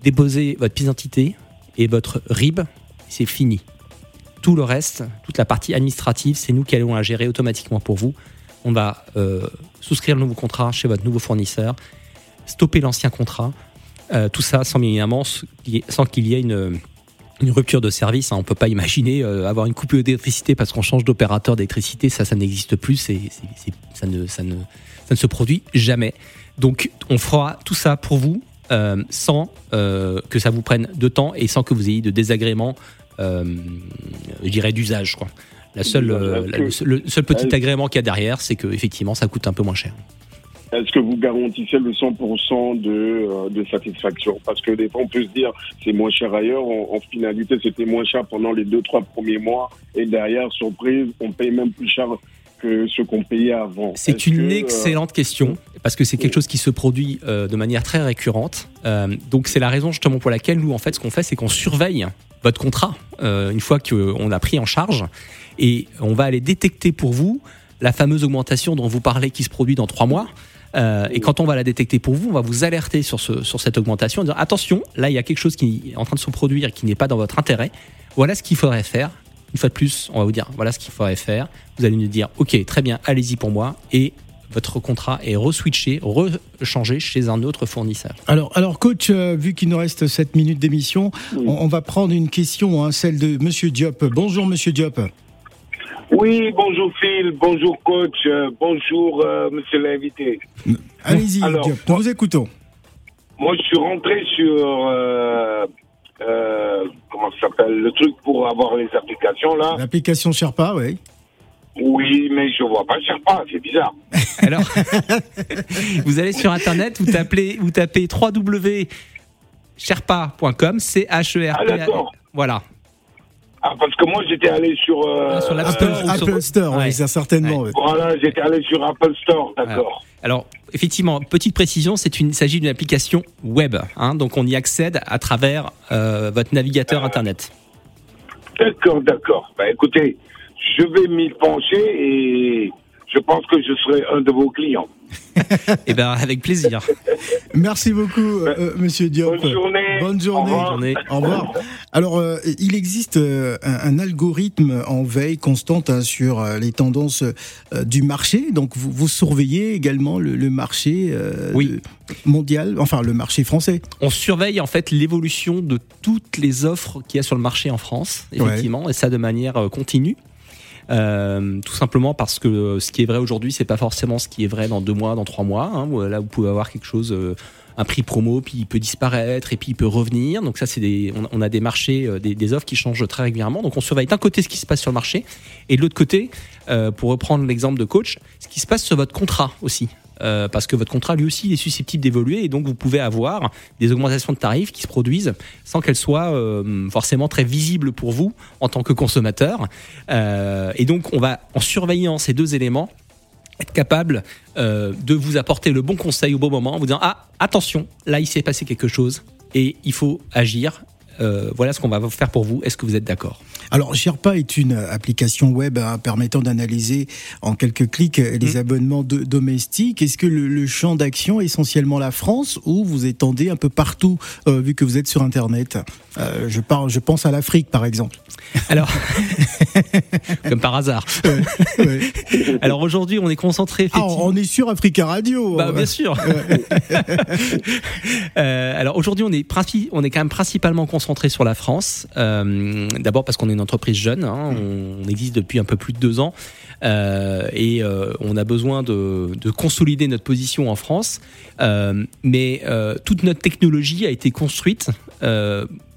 déposer 0.03 0.57
votre 0.59 0.75
pièce 0.75 0.85
d'identité 0.85 1.37
et 1.79 1.87
votre 1.87 2.23
RIB. 2.29 2.61
C'est 3.09 3.27
fini. 3.27 3.61
Tout 4.43 4.57
le 4.57 4.63
reste, 4.63 5.05
toute 5.25 5.39
la 5.39 5.45
partie 5.45 5.75
administrative, 5.75 6.37
c'est 6.37 6.53
nous 6.53 6.65
qui 6.65 6.77
allons 6.77 6.95
la 6.95 7.03
gérer 7.03 7.29
automatiquement 7.29 7.81
pour 7.81 7.97
vous. 7.97 8.15
On 8.65 8.73
va 8.73 9.05
euh, 9.17 9.47
souscrire 9.81 10.17
le 10.17 10.23
nouveau 10.23 10.35
contrat 10.35 10.73
chez 10.73 10.89
votre 10.89 11.05
nouveau 11.05 11.19
fournisseur, 11.19 11.77
stopper 12.47 12.81
l'ancien 12.81 13.11
contrat, 13.11 13.53
euh, 14.13 14.29
tout 14.29 14.43
ça 14.43 14.65
sans 14.65 14.81
évidemment 14.83 15.23
sans 15.89 16.05
qu'il 16.07 16.27
y 16.27 16.35
ait 16.35 16.41
une, 16.41 16.79
une 17.41 17.51
rupture 17.51 17.81
de 17.81 17.91
service. 17.91 18.33
Hein. 18.33 18.37
On 18.39 18.43
peut 18.43 18.55
pas 18.55 18.69
imaginer 18.69 19.23
euh, 19.23 19.49
avoir 19.49 19.67
une 19.67 19.75
coupure 19.75 20.03
d'électricité 20.03 20.55
parce 20.55 20.73
qu'on 20.73 20.83
change 20.83 21.05
d'opérateur 21.05 21.57
d'électricité. 21.57 22.09
Ça, 22.09 22.25
ça 22.25 22.35
n'existe 22.37 22.77
plus. 22.77 22.97
C'est, 22.97 23.19
ça, 23.95 24.07
ne, 24.07 24.27
ça, 24.27 24.43
ne, 24.43 24.55
ça 24.55 25.11
ne 25.13 25.17
se 25.17 25.27
produit 25.27 25.63
jamais. 25.75 26.15
Donc, 26.59 26.91
on 27.11 27.19
fera 27.19 27.59
tout 27.65 27.75
ça 27.75 27.97
pour 27.97 28.17
vous 28.19 28.43
euh, 28.71 29.03
sans 29.11 29.53
euh, 29.75 30.21
que 30.31 30.39
ça 30.39 30.51
vous 30.51 30.63
prenne 30.63 30.89
de 30.95 31.09
temps 31.09 31.35
et 31.35 31.47
sans 31.47 31.63
que 31.63 31.75
vous 31.75 31.89
ayez 31.89 32.01
de 32.01 32.11
désagréments, 32.11 32.75
euh, 33.21 33.45
je 34.43 34.49
dirais, 34.49 34.73
d'usage. 34.73 35.17
Quoi. 35.17 35.29
La 35.75 35.85
seule, 35.85 36.07
la- 36.07 36.41
le, 36.59 36.71
seul- 36.71 36.89
le 36.89 37.03
seul 37.07 37.25
petit 37.25 37.55
agrément 37.55 37.89
qu'il 37.89 37.99
y 37.99 38.01
a 38.01 38.03
derrière, 38.03 38.41
c'est 38.41 38.57
que 38.57 38.67
effectivement, 38.69 39.15
ça 39.15 39.27
coûte 39.29 39.47
un 39.47 39.53
peu 39.53 39.63
moins 39.63 39.75
cher. 39.75 39.93
Est-ce 40.73 40.91
que 40.91 40.99
vous 40.99 41.17
garantissez 41.17 41.79
le 41.79 41.93
100% 41.93 42.81
de, 42.81 42.91
euh, 42.91 43.49
de 43.51 43.65
satisfaction? 43.71 44.39
Parce 44.45 44.61
que 44.61 44.73
des 44.73 44.89
fois, 44.89 45.03
on 45.03 45.09
peut 45.09 45.23
se 45.23 45.29
dire 45.29 45.53
c'est 45.85 45.93
moins 45.93 46.11
cher 46.11 46.35
ailleurs. 46.35 46.65
En, 46.65 46.89
en 46.95 47.01
finalité, 47.01 47.57
c'était 47.63 47.85
moins 47.85 48.05
cher 48.05 48.27
pendant 48.27 48.53
les 48.53 48.65
deux, 48.65 48.83
trois 48.83 49.03
premiers 49.03 49.39
mois. 49.39 49.71
Et 49.95 50.07
derrière, 50.07 50.53
surprise, 50.53 51.07
on 51.21 51.33
paye 51.33 51.51
même 51.51 51.71
plus 51.71 51.89
cher 51.89 52.09
que 52.59 52.87
ce 52.89 53.03
qu'on 53.03 53.23
payait 53.23 53.53
avant. 53.53 53.93
C'est 53.97 54.27
une 54.27 54.37
que, 54.37 54.55
euh, 54.55 54.59
excellente 54.59 55.13
question 55.13 55.57
parce 55.83 55.95
que 55.95 56.05
c'est 56.05 56.17
quelque 56.17 56.35
chose 56.35 56.47
qui 56.47 56.59
se 56.59 56.71
produit 56.71 57.21
euh, 57.27 57.47
de 57.47 57.57
manière 57.57 57.83
très 57.83 58.03
récurrente. 58.03 58.69
Euh, 58.85 59.15
donc 59.31 59.49
c'est 59.49 59.61
la 59.61 59.69
raison 59.69 59.93
justement 59.93 60.19
pour 60.19 60.31
laquelle 60.31 60.59
nous 60.59 60.73
en 60.73 60.79
fait 60.79 60.95
ce 60.95 61.01
qu'on 61.01 61.11
fait 61.11 61.23
c'est 61.23 61.37
qu'on 61.37 61.49
surveille 61.49 62.07
votre 62.43 62.61
contrat 62.61 62.95
une 63.21 63.61
fois 63.61 63.81
qu'on 63.81 64.31
a 64.31 64.39
pris 64.39 64.59
en 64.59 64.67
charge 64.67 65.05
et 65.59 65.89
on 66.01 66.13
va 66.13 66.25
aller 66.25 66.41
détecter 66.41 66.93
pour 66.93 67.13
vous 67.13 67.41
la 67.81 67.93
fameuse 67.93 68.25
augmentation 68.25 68.77
dont 68.77 68.87
vous 68.87 69.01
parlez 69.01 69.31
qui 69.31 69.43
se 69.43 69.49
produit 69.49 69.75
dans 69.75 69.87
trois 69.87 70.07
mois. 70.07 70.29
Euh, 70.77 71.09
et 71.11 71.21
quand 71.21 71.41
on 71.41 71.45
va 71.45 71.57
la 71.57 71.65
détecter 71.65 71.99
pour 71.99 72.15
vous, 72.15 72.29
on 72.29 72.33
va 72.33 72.41
vous 72.43 72.65
alerter 72.65 73.03
sur, 73.03 73.19
ce, 73.21 73.43
sur 73.43 73.61
cette 73.61 73.79
augmentation 73.79 74.21
en 74.23 74.25
disant 74.25 74.37
attention, 74.37 74.83
là 74.97 75.09
il 75.11 75.15
y 75.15 75.19
a 75.19 75.23
quelque 75.23 75.39
chose 75.39 75.57
qui 75.57 75.93
est 75.93 75.97
en 75.97 76.05
train 76.05 76.17
de 76.17 76.21
se 76.21 76.31
produire 76.31 76.71
qui 76.73 76.85
n'est 76.87 76.95
pas 76.95 77.09
dans 77.09 77.17
votre 77.17 77.39
intérêt. 77.39 77.71
Voilà 78.17 78.35
ce 78.35 78.43
qu'il 78.43 78.57
faudrait 78.57 78.83
faire. 78.83 79.11
Une 79.55 79.59
fois 79.59 79.69
de 79.69 79.75
plus, 79.75 80.11
on 80.13 80.19
va 80.19 80.25
vous 80.25 80.33
dire 80.33 80.49
voilà 80.55 80.73
ce 80.73 80.79
qu'il 80.79 80.93
faudrait 80.93 81.17
faire. 81.17 81.49
Vous 81.79 81.85
allez 81.85 81.97
nous 81.97 82.09
dire 82.09 82.29
ok, 82.39 82.65
très 82.67 82.83
bien, 82.83 82.99
allez-y 83.05 83.37
pour 83.37 83.51
moi. 83.51 83.77
Et 83.93 84.13
votre 84.53 84.79
contrat 84.81 85.19
est 85.25 85.35
re-switché, 85.37 85.99
rechangé 86.03 87.01
chez 87.01 87.29
un 87.29 87.43
autre 87.43 87.67
fournisseur. 87.67 88.15
Alors, 88.27 88.53
alors 88.55 88.79
coach, 88.79 89.09
euh, 89.11 89.35
vu 89.39 89.55
qu'il 89.55 89.69
nous 89.69 89.77
reste 89.79 90.07
7 90.07 90.37
minutes 90.37 90.59
d'émission, 90.59 91.11
Oui. 91.35 91.45
on, 91.49 91.65
on 91.65 91.69
va 91.69 91.81
prendre 91.83 92.13
une 92.15 92.29
question, 92.29 92.85
hein, 92.85 92.93
celle 92.93 93.19
de 93.19 93.43
Monsieur 93.43 93.71
Diop. 93.71 94.05
Bonjour 94.05 94.47
Monsieur 94.47 94.73
Diop. 94.73 95.01
Oui, 96.11 96.53
bonjour 96.57 96.93
Phil, 97.01 97.33
bonjour 97.33 97.77
coach, 97.83 98.15
euh, 98.27 98.51
bonjour 98.61 99.25
euh, 99.25 99.51
monsieur 99.51 99.79
l'invité. 99.81 100.39
Allez-y 101.05 101.43
Alors, 101.43 101.65
Diop, 101.65 101.79
nous 101.89 101.97
vous 101.97 102.09
écoutons. 102.09 102.49
Moi 103.39 103.55
je 103.57 103.63
suis 103.63 103.77
rentré 103.79 104.25
sur, 104.37 104.65
euh, 104.89 105.67
euh, 106.21 106.85
comment 107.11 107.31
ça 107.33 107.49
s'appelle, 107.49 107.81
le 107.81 107.91
truc 107.93 108.15
pour 108.23 108.49
avoir 108.49 108.77
les 108.77 108.89
applications 108.97 109.57
là. 109.57 109.75
L'application 109.79 110.31
Sherpa, 110.33 110.75
oui. 110.77 110.99
Oui, 111.79 112.31
mais 112.33 112.51
je 112.53 112.63
vois 112.63 112.87
pas 112.87 113.01
Sherpa, 113.01 113.45
c'est 113.51 113.59
bizarre. 113.61 113.93
Alors, 114.39 114.63
vous 116.07 116.19
allez 116.19 116.33
sur 116.33 116.51
internet, 116.53 116.99
vous 117.01 117.13
tapez, 117.13 117.59
vous 117.61 117.71
tapez 117.71 118.09
www.sherpa.com, 118.11 118.89
c 120.81 121.07
h 121.11 121.39
e 121.39 121.51
r 121.51 121.57
Ah 121.59 121.65
p 121.65 121.77
d'accord. 121.77 122.15
Voilà. 122.33 122.63
Ah, 123.69 123.75
parce 123.81 123.95
que 123.97 124.05
moi 124.09 124.23
j'étais 124.29 124.49
allé 124.49 124.77
sur, 124.85 125.05
euh, 125.05 125.31
Ah, 125.33 125.41
sur 125.41 125.55
l'App 125.55 125.67
Apple, 125.69 125.85
Store 125.85 126.05
ou 126.05 126.17
sur- 126.19 126.29
Apple 126.29 126.41
Store, 126.43 126.77
Ouais. 126.77 126.85
oui, 126.85 126.93
ça 126.93 127.09
certainement. 127.09 127.59
Ouais. 127.63 127.71
voilà, 127.75 128.17
j'étais 128.19 128.41
allé 128.41 128.63
sur 128.63 128.85
Apple 128.85 129.13
Store, 129.23 129.53
d'accord. 129.57 130.05
Alors, 130.23 130.47
effectivement, 130.73 131.21
petite 131.21 131.55
précision, 131.55 131.97
c'est 131.97 132.21
une, 132.21 132.29
il 132.29 132.35
s'agit 132.35 132.61
d'une 132.61 132.69
application 132.71 133.23
web, 133.43 133.75
hein, 133.97 134.15
donc 134.15 134.37
on 134.37 134.47
y 134.47 134.55
accède 134.55 135.01
à 135.07 135.19
travers 135.19 135.71
euh, 135.91 136.31
votre 136.33 136.55
navigateur 136.55 137.03
internet. 137.05 137.51
D'accord, 138.59 139.01
d'accord. 139.03 139.53
Bah 139.59 139.69
écoutez, 139.71 140.17
je 140.79 140.83
vais 140.85 141.09
m'y 141.09 141.31
pencher 141.31 141.77
et 141.77 142.73
je 143.13 143.19
pense 143.21 143.45
que 143.47 143.57
je 143.63 143.75
serai 143.85 144.05
un 144.13 144.21
de 144.21 144.31
vos 144.33 144.51
clients. 144.51 144.89
Et 145.87 145.95
ben, 145.95 146.09
avec 146.09 146.43
plaisir. 146.43 146.81
Merci 147.55 147.93
beaucoup, 147.93 148.21
euh, 148.21 148.55
euh, 148.59 148.73
Monsieur 148.77 149.09
Diop. 149.09 149.41
Bonne 149.41 149.53
journée. 149.53 149.99
Bonne 150.01 150.21
journée. 150.21 150.41
Au 150.51 150.55
revoir. 150.55 150.71
Journée. 150.73 150.95
Au 151.11 151.17
revoir. 151.21 151.53
Alors, 151.93 152.19
euh, 152.19 152.39
il 152.59 152.75
existe 152.75 153.17
euh, 153.17 153.57
un, 153.63 153.75
un 153.75 153.99
algorithme 154.01 154.83
en 154.89 155.05
veille 155.05 155.39
constante 155.39 155.91
hein, 155.91 156.01
sur 156.01 156.41
euh, 156.41 156.59
les 156.59 156.73
tendances 156.73 157.23
euh, 157.23 157.85
du 157.85 158.03
marché. 158.03 158.51
Donc, 158.51 158.77
vous, 158.77 158.91
vous 158.91 159.09
surveillez 159.09 159.75
également 159.75 160.19
le, 160.19 160.35
le 160.35 160.51
marché 160.51 161.11
euh, 161.13 161.53
Oui. 161.55 161.81
mondial, 162.25 162.75
enfin 162.81 163.01
le 163.03 163.13
marché 163.13 163.45
français. 163.45 163.83
On 164.01 164.11
surveille 164.11 164.61
en 164.61 164.67
fait 164.67 164.91
l'évolution 164.91 165.61
de 165.61 165.79
toutes 166.03 166.37
les 166.39 166.65
offres 166.65 167.01
qu'il 167.07 167.19
y 167.19 167.21
a 167.21 167.23
sur 167.23 167.37
le 167.37 167.43
marché 167.43 167.71
en 167.71 167.79
France, 167.79 168.27
effectivement, 168.33 168.89
et 168.89 168.93
ça 168.93 169.09
de 169.11 169.17
manière 169.17 169.57
euh, 169.57 169.69
continue. 169.69 170.17
Euh, 170.91 171.61
tout 171.63 171.75
simplement 171.75 172.15
parce 172.15 172.39
que 172.39 172.79
ce 172.79 172.93
qui 172.93 173.03
est 173.03 173.07
vrai 173.07 173.19
aujourd'hui, 173.19 173.53
c'est 173.53 173.65
pas 173.65 173.77
forcément 173.77 174.19
ce 174.19 174.29
qui 174.29 174.45
est 174.45 174.49
vrai 174.49 174.69
dans 174.69 174.81
deux 174.81 174.93
mois, 174.93 175.15
dans 175.15 175.25
trois 175.25 175.45
mois. 175.45 175.71
hein, 175.75 175.89
euh, 175.93 176.09
là, 176.09 176.21
vous 176.21 176.27
pouvez 176.27 176.49
avoir 176.49 176.71
quelque 176.71 176.87
chose, 176.87 177.13
euh, 177.13 177.35
un 177.77 177.85
prix 177.85 178.03
promo, 178.03 178.41
puis 178.41 178.59
il 178.59 178.67
peut 178.67 178.79
disparaître 178.79 179.53
et 179.53 179.57
puis 179.57 179.73
il 179.73 179.75
peut 179.75 179.87
revenir. 179.87 180.43
Donc 180.43 180.59
ça, 180.59 180.67
c'est 180.67 181.13
on, 181.33 181.41
a 181.41 181.49
des 181.49 181.61
marchés, 181.61 182.09
des, 182.21 182.53
offres 182.55 182.65
qui 182.65 182.77
changent 182.77 183.07
très 183.07 183.25
régulièrement. 183.25 183.63
Donc 183.63 183.77
on 183.77 183.83
surveille 183.83 184.07
d'un 184.07 184.17
côté 184.17 184.41
ce 184.41 184.49
qui 184.49 184.57
se 184.57 184.65
passe 184.65 184.81
sur 184.81 184.91
le 184.91 184.95
marché 184.95 185.27
et 185.69 185.77
de 185.77 185.83
l'autre 185.83 185.95
côté, 185.95 186.31
pour 186.97 187.11
reprendre 187.11 187.45
l'exemple 187.45 187.79
de 187.79 187.85
coach, 187.85 188.19
ce 188.41 188.49
qui 188.49 188.61
se 188.61 188.67
passe 188.67 188.83
sur 188.83 188.97
votre 188.97 189.13
contrat 189.13 189.53
aussi. 189.61 189.91
Euh, 190.23 190.49
parce 190.49 190.67
que 190.67 190.77
votre 190.77 190.91
contrat 190.91 191.15
lui 191.15 191.25
aussi 191.25 191.53
est 191.53 191.57
susceptible 191.57 192.03
d'évoluer 192.03 192.45
et 192.45 192.49
donc 192.49 192.67
vous 192.67 192.75
pouvez 192.75 193.01
avoir 193.01 193.51
des 193.81 193.93
augmentations 193.93 194.33
de 194.33 194.39
tarifs 194.39 194.73
qui 194.73 194.83
se 194.83 194.87
produisent 194.87 195.35
sans 195.65 195.81
qu'elles 195.81 195.97
soient 195.97 196.33
euh, 196.33 196.89
forcément 196.91 197.29
très 197.29 197.45
visibles 197.45 197.93
pour 197.93 198.13
vous 198.13 198.33
en 198.61 198.69
tant 198.69 198.83
que 198.83 198.93
consommateur. 198.93 199.69
Euh, 200.11 200.73
et 200.77 200.87
donc 200.87 201.13
on 201.13 201.19
va 201.19 201.41
en 201.55 201.61
surveillant 201.61 202.19
ces 202.19 202.33
deux 202.33 202.55
éléments 202.55 202.89
être 203.59 203.73
capable 203.73 204.23
de 204.57 205.15
vous 205.15 205.39
apporter 205.39 205.73
le 205.73 205.81
bon 205.81 205.97
conseil 205.97 206.35
au 206.35 206.39
bon 206.39 206.51
moment 206.51 206.75
en 206.75 206.79
vous 206.79 206.87
disant 206.87 206.99
ah 207.01 207.27
attention 207.39 207.87
là 208.05 208.21
il 208.21 208.27
s'est 208.27 208.43
passé 208.43 208.67
quelque 208.67 208.89
chose 208.89 209.23
et 209.55 209.77
il 209.83 209.95
faut 209.95 210.21
agir. 210.33 210.85
Voilà 211.19 211.73
ce 211.73 211.81
qu'on 211.81 211.89
va 211.89 212.07
faire 212.11 212.29
pour 212.29 212.45
vous. 212.45 212.61
Est-ce 212.65 212.77
que 212.77 212.85
vous 212.85 212.97
êtes 212.97 213.05
d'accord? 213.05 213.41
Alors, 213.71 213.95
Sherpa 213.95 214.37
est 214.37 214.57
une 214.57 214.73
application 214.73 215.51
web 215.51 215.79
hein, 215.79 215.99
permettant 215.99 216.41
d'analyser 216.41 217.07
en 217.43 217.55
quelques 217.55 217.91
clics 217.91 218.19
euh, 218.19 218.39
les 218.39 218.55
Mm. 218.55 218.57
abonnements 218.59 219.03
de- 219.03 219.25
domestiques. 219.25 220.03
Est-ce 220.03 220.17
que 220.19 220.27
le, 220.27 220.49
le 220.49 220.67
champ 220.67 220.95
d'action 220.97 221.41
est 221.41 221.47
essentiellement 221.47 221.99
la 221.99 222.11
France 222.11 222.59
ou 222.65 222.85
vous 222.85 223.07
étendez 223.07 223.51
un 223.51 223.57
peu 223.57 223.69
partout 223.69 224.19
euh, 224.49 224.61
vu 224.61 224.75
que 224.75 224.85
vous 224.85 224.97
êtes 224.99 225.09
sur 225.09 225.23
Internet? 225.23 225.79
Euh, 226.19 226.47
je, 226.49 226.61
parle, 226.61 226.89
je 226.91 226.99
pense 227.01 227.27
à 227.27 227.31
l'Afrique, 227.31 227.69
par 227.71 227.85
exemple. 227.85 228.17
Alors, 228.69 228.91
comme 230.49 230.61
par 230.61 230.75
hasard. 230.75 231.05
Ouais. 231.79 232.01
Alors 232.63 232.81
aujourd'hui, 232.81 233.19
on 233.19 233.29
est 233.31 233.37
concentré 233.37 233.89
Ah, 233.93 234.03
on 234.05 234.35
est 234.37 234.45
sur 234.45 234.69
Africa 234.69 235.07
Radio. 235.07 235.57
Bah, 235.57 235.73
bien 235.73 235.87
sûr. 235.87 236.17
Euh, 238.39 238.79
alors 238.81 238.97
aujourd'hui, 238.97 239.25
on 239.25 239.33
est 239.33 239.49
princi- 239.49 239.89
on 239.93 240.03
est 240.05 240.11
quand 240.11 240.21
même 240.21 240.29
principalement 240.29 240.87
concentré 240.87 241.29
sur 241.29 241.45
la 241.45 241.55
France. 241.55 242.07
Euh, 242.17 242.89
D'abord 242.99 243.25
parce 243.25 243.37
qu'on 243.37 243.49
est 243.49 243.53
une 243.55 243.61
entreprise 243.61 243.97
jeune, 243.97 244.25
hein, 244.25 244.55
on, 244.57 245.03
on 245.05 245.09
existe 245.09 245.35
depuis 245.35 245.59
un 245.59 245.65
peu 245.65 245.77
plus 245.77 245.93
de 245.93 245.99
deux 245.99 246.21
ans 246.21 246.35
euh, 246.83 247.49
et 247.53 247.83
on 248.21 248.37
a 248.37 248.45
besoin 248.45 248.83
de, 248.83 249.31
de 249.41 249.51
consolider 249.51 250.09
notre 250.09 250.25
position 250.25 250.71
en 250.71 250.77
France. 250.77 251.21
Mais 252.23 252.63
toute 253.05 253.23
notre 253.23 253.41
technologie 253.41 254.07
a 254.07 254.11
été 254.11 254.31
construite. 254.31 254.89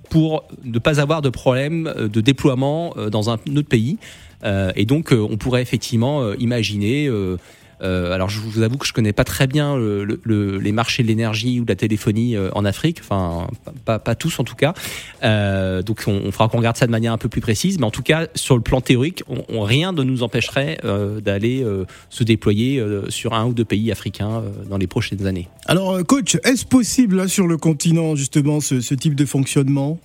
Pour 0.10 0.44
ne 0.64 0.80
pas 0.80 1.00
avoir 1.00 1.22
de 1.22 1.30
problème 1.30 1.88
euh, 1.88 2.08
de 2.08 2.22
déploiement 2.22 2.94
euh, 2.98 3.10
dans 3.10 3.30
un 3.30 3.38
autre 3.56 3.68
pays. 3.68 3.98
Euh, 4.44 4.72
et 4.76 4.86
donc, 4.86 5.12
on 5.12 5.38
pourrait 5.38 5.62
effectivement 5.62 6.34
imaginer. 6.36 7.10
Euh, 7.82 8.12
alors, 8.14 8.30
je 8.30 8.40
vous 8.40 8.62
avoue 8.62 8.78
que 8.78 8.86
je 8.88 8.94
connais 8.94 9.14
pas 9.14 9.24
très 9.24 9.48
bien 9.48 9.76
le- 9.78 10.04
le- 10.04 10.20
le- 10.24 10.58
les 10.58 10.72
marchés 10.72 11.04
de 11.04 11.08
l'énergie 11.08 11.60
ou 11.60 11.64
de 11.64 11.70
la 11.72 11.76
téléphonie 11.76 12.36
euh, 12.36 12.50
en 12.54 12.66
Afrique. 12.66 13.00
Enfin, 13.02 13.48
pas, 13.66 13.72
pas- 13.86 14.00
pas 14.00 14.16
tous 14.16 14.40
en 14.40 14.44
tout 14.44 14.56
cas. 14.56 14.74
Euh, 15.24 15.82
donc, 15.82 16.04
on, 16.08 16.22
on 16.26 16.32
fera 16.32 16.48
qu'on 16.50 16.58
regarde 16.58 16.78
ça 16.78 16.86
de 16.88 16.92
manière 16.92 17.14
un 17.14 17.18
peu 17.18 17.30
plus 17.30 17.42
précise. 17.42 17.80
Mais 17.80 17.86
en 17.86 17.92
tout 17.92 18.04
cas, 18.04 18.28
sur 18.36 18.56
le 18.56 18.62
plan 18.62 18.82
théorique, 18.82 19.24
on, 19.30 19.44
on- 19.50 19.62
rien 19.62 19.92
ne 19.92 20.04
nous 20.04 20.24
empêcherait 20.24 20.78
euh, 20.84 21.22
d'aller 21.22 21.64
euh, 21.64 21.86
se 22.10 22.24
déployer 22.24 22.80
euh, 22.80 23.10
sur 23.10 23.34
un 23.34 23.46
ou 23.46 23.54
deux 23.54 23.66
pays 23.66 23.92
africains 23.92 24.42
euh, 24.42 24.50
dans 24.70 24.78
les 24.78 24.88
prochaines 24.88 25.26
années. 25.26 25.48
Alors, 25.66 26.04
coach, 26.06 26.36
est-ce 26.44 26.66
possible 26.66 27.18
là, 27.18 27.28
sur 27.28 27.48
le 27.48 27.58
continent 27.58 28.16
justement 28.16 28.60
ce, 28.60 28.82
ce 28.82 28.94
type 28.96 29.16
de 29.16 29.26
fonctionnement? 29.26 30.00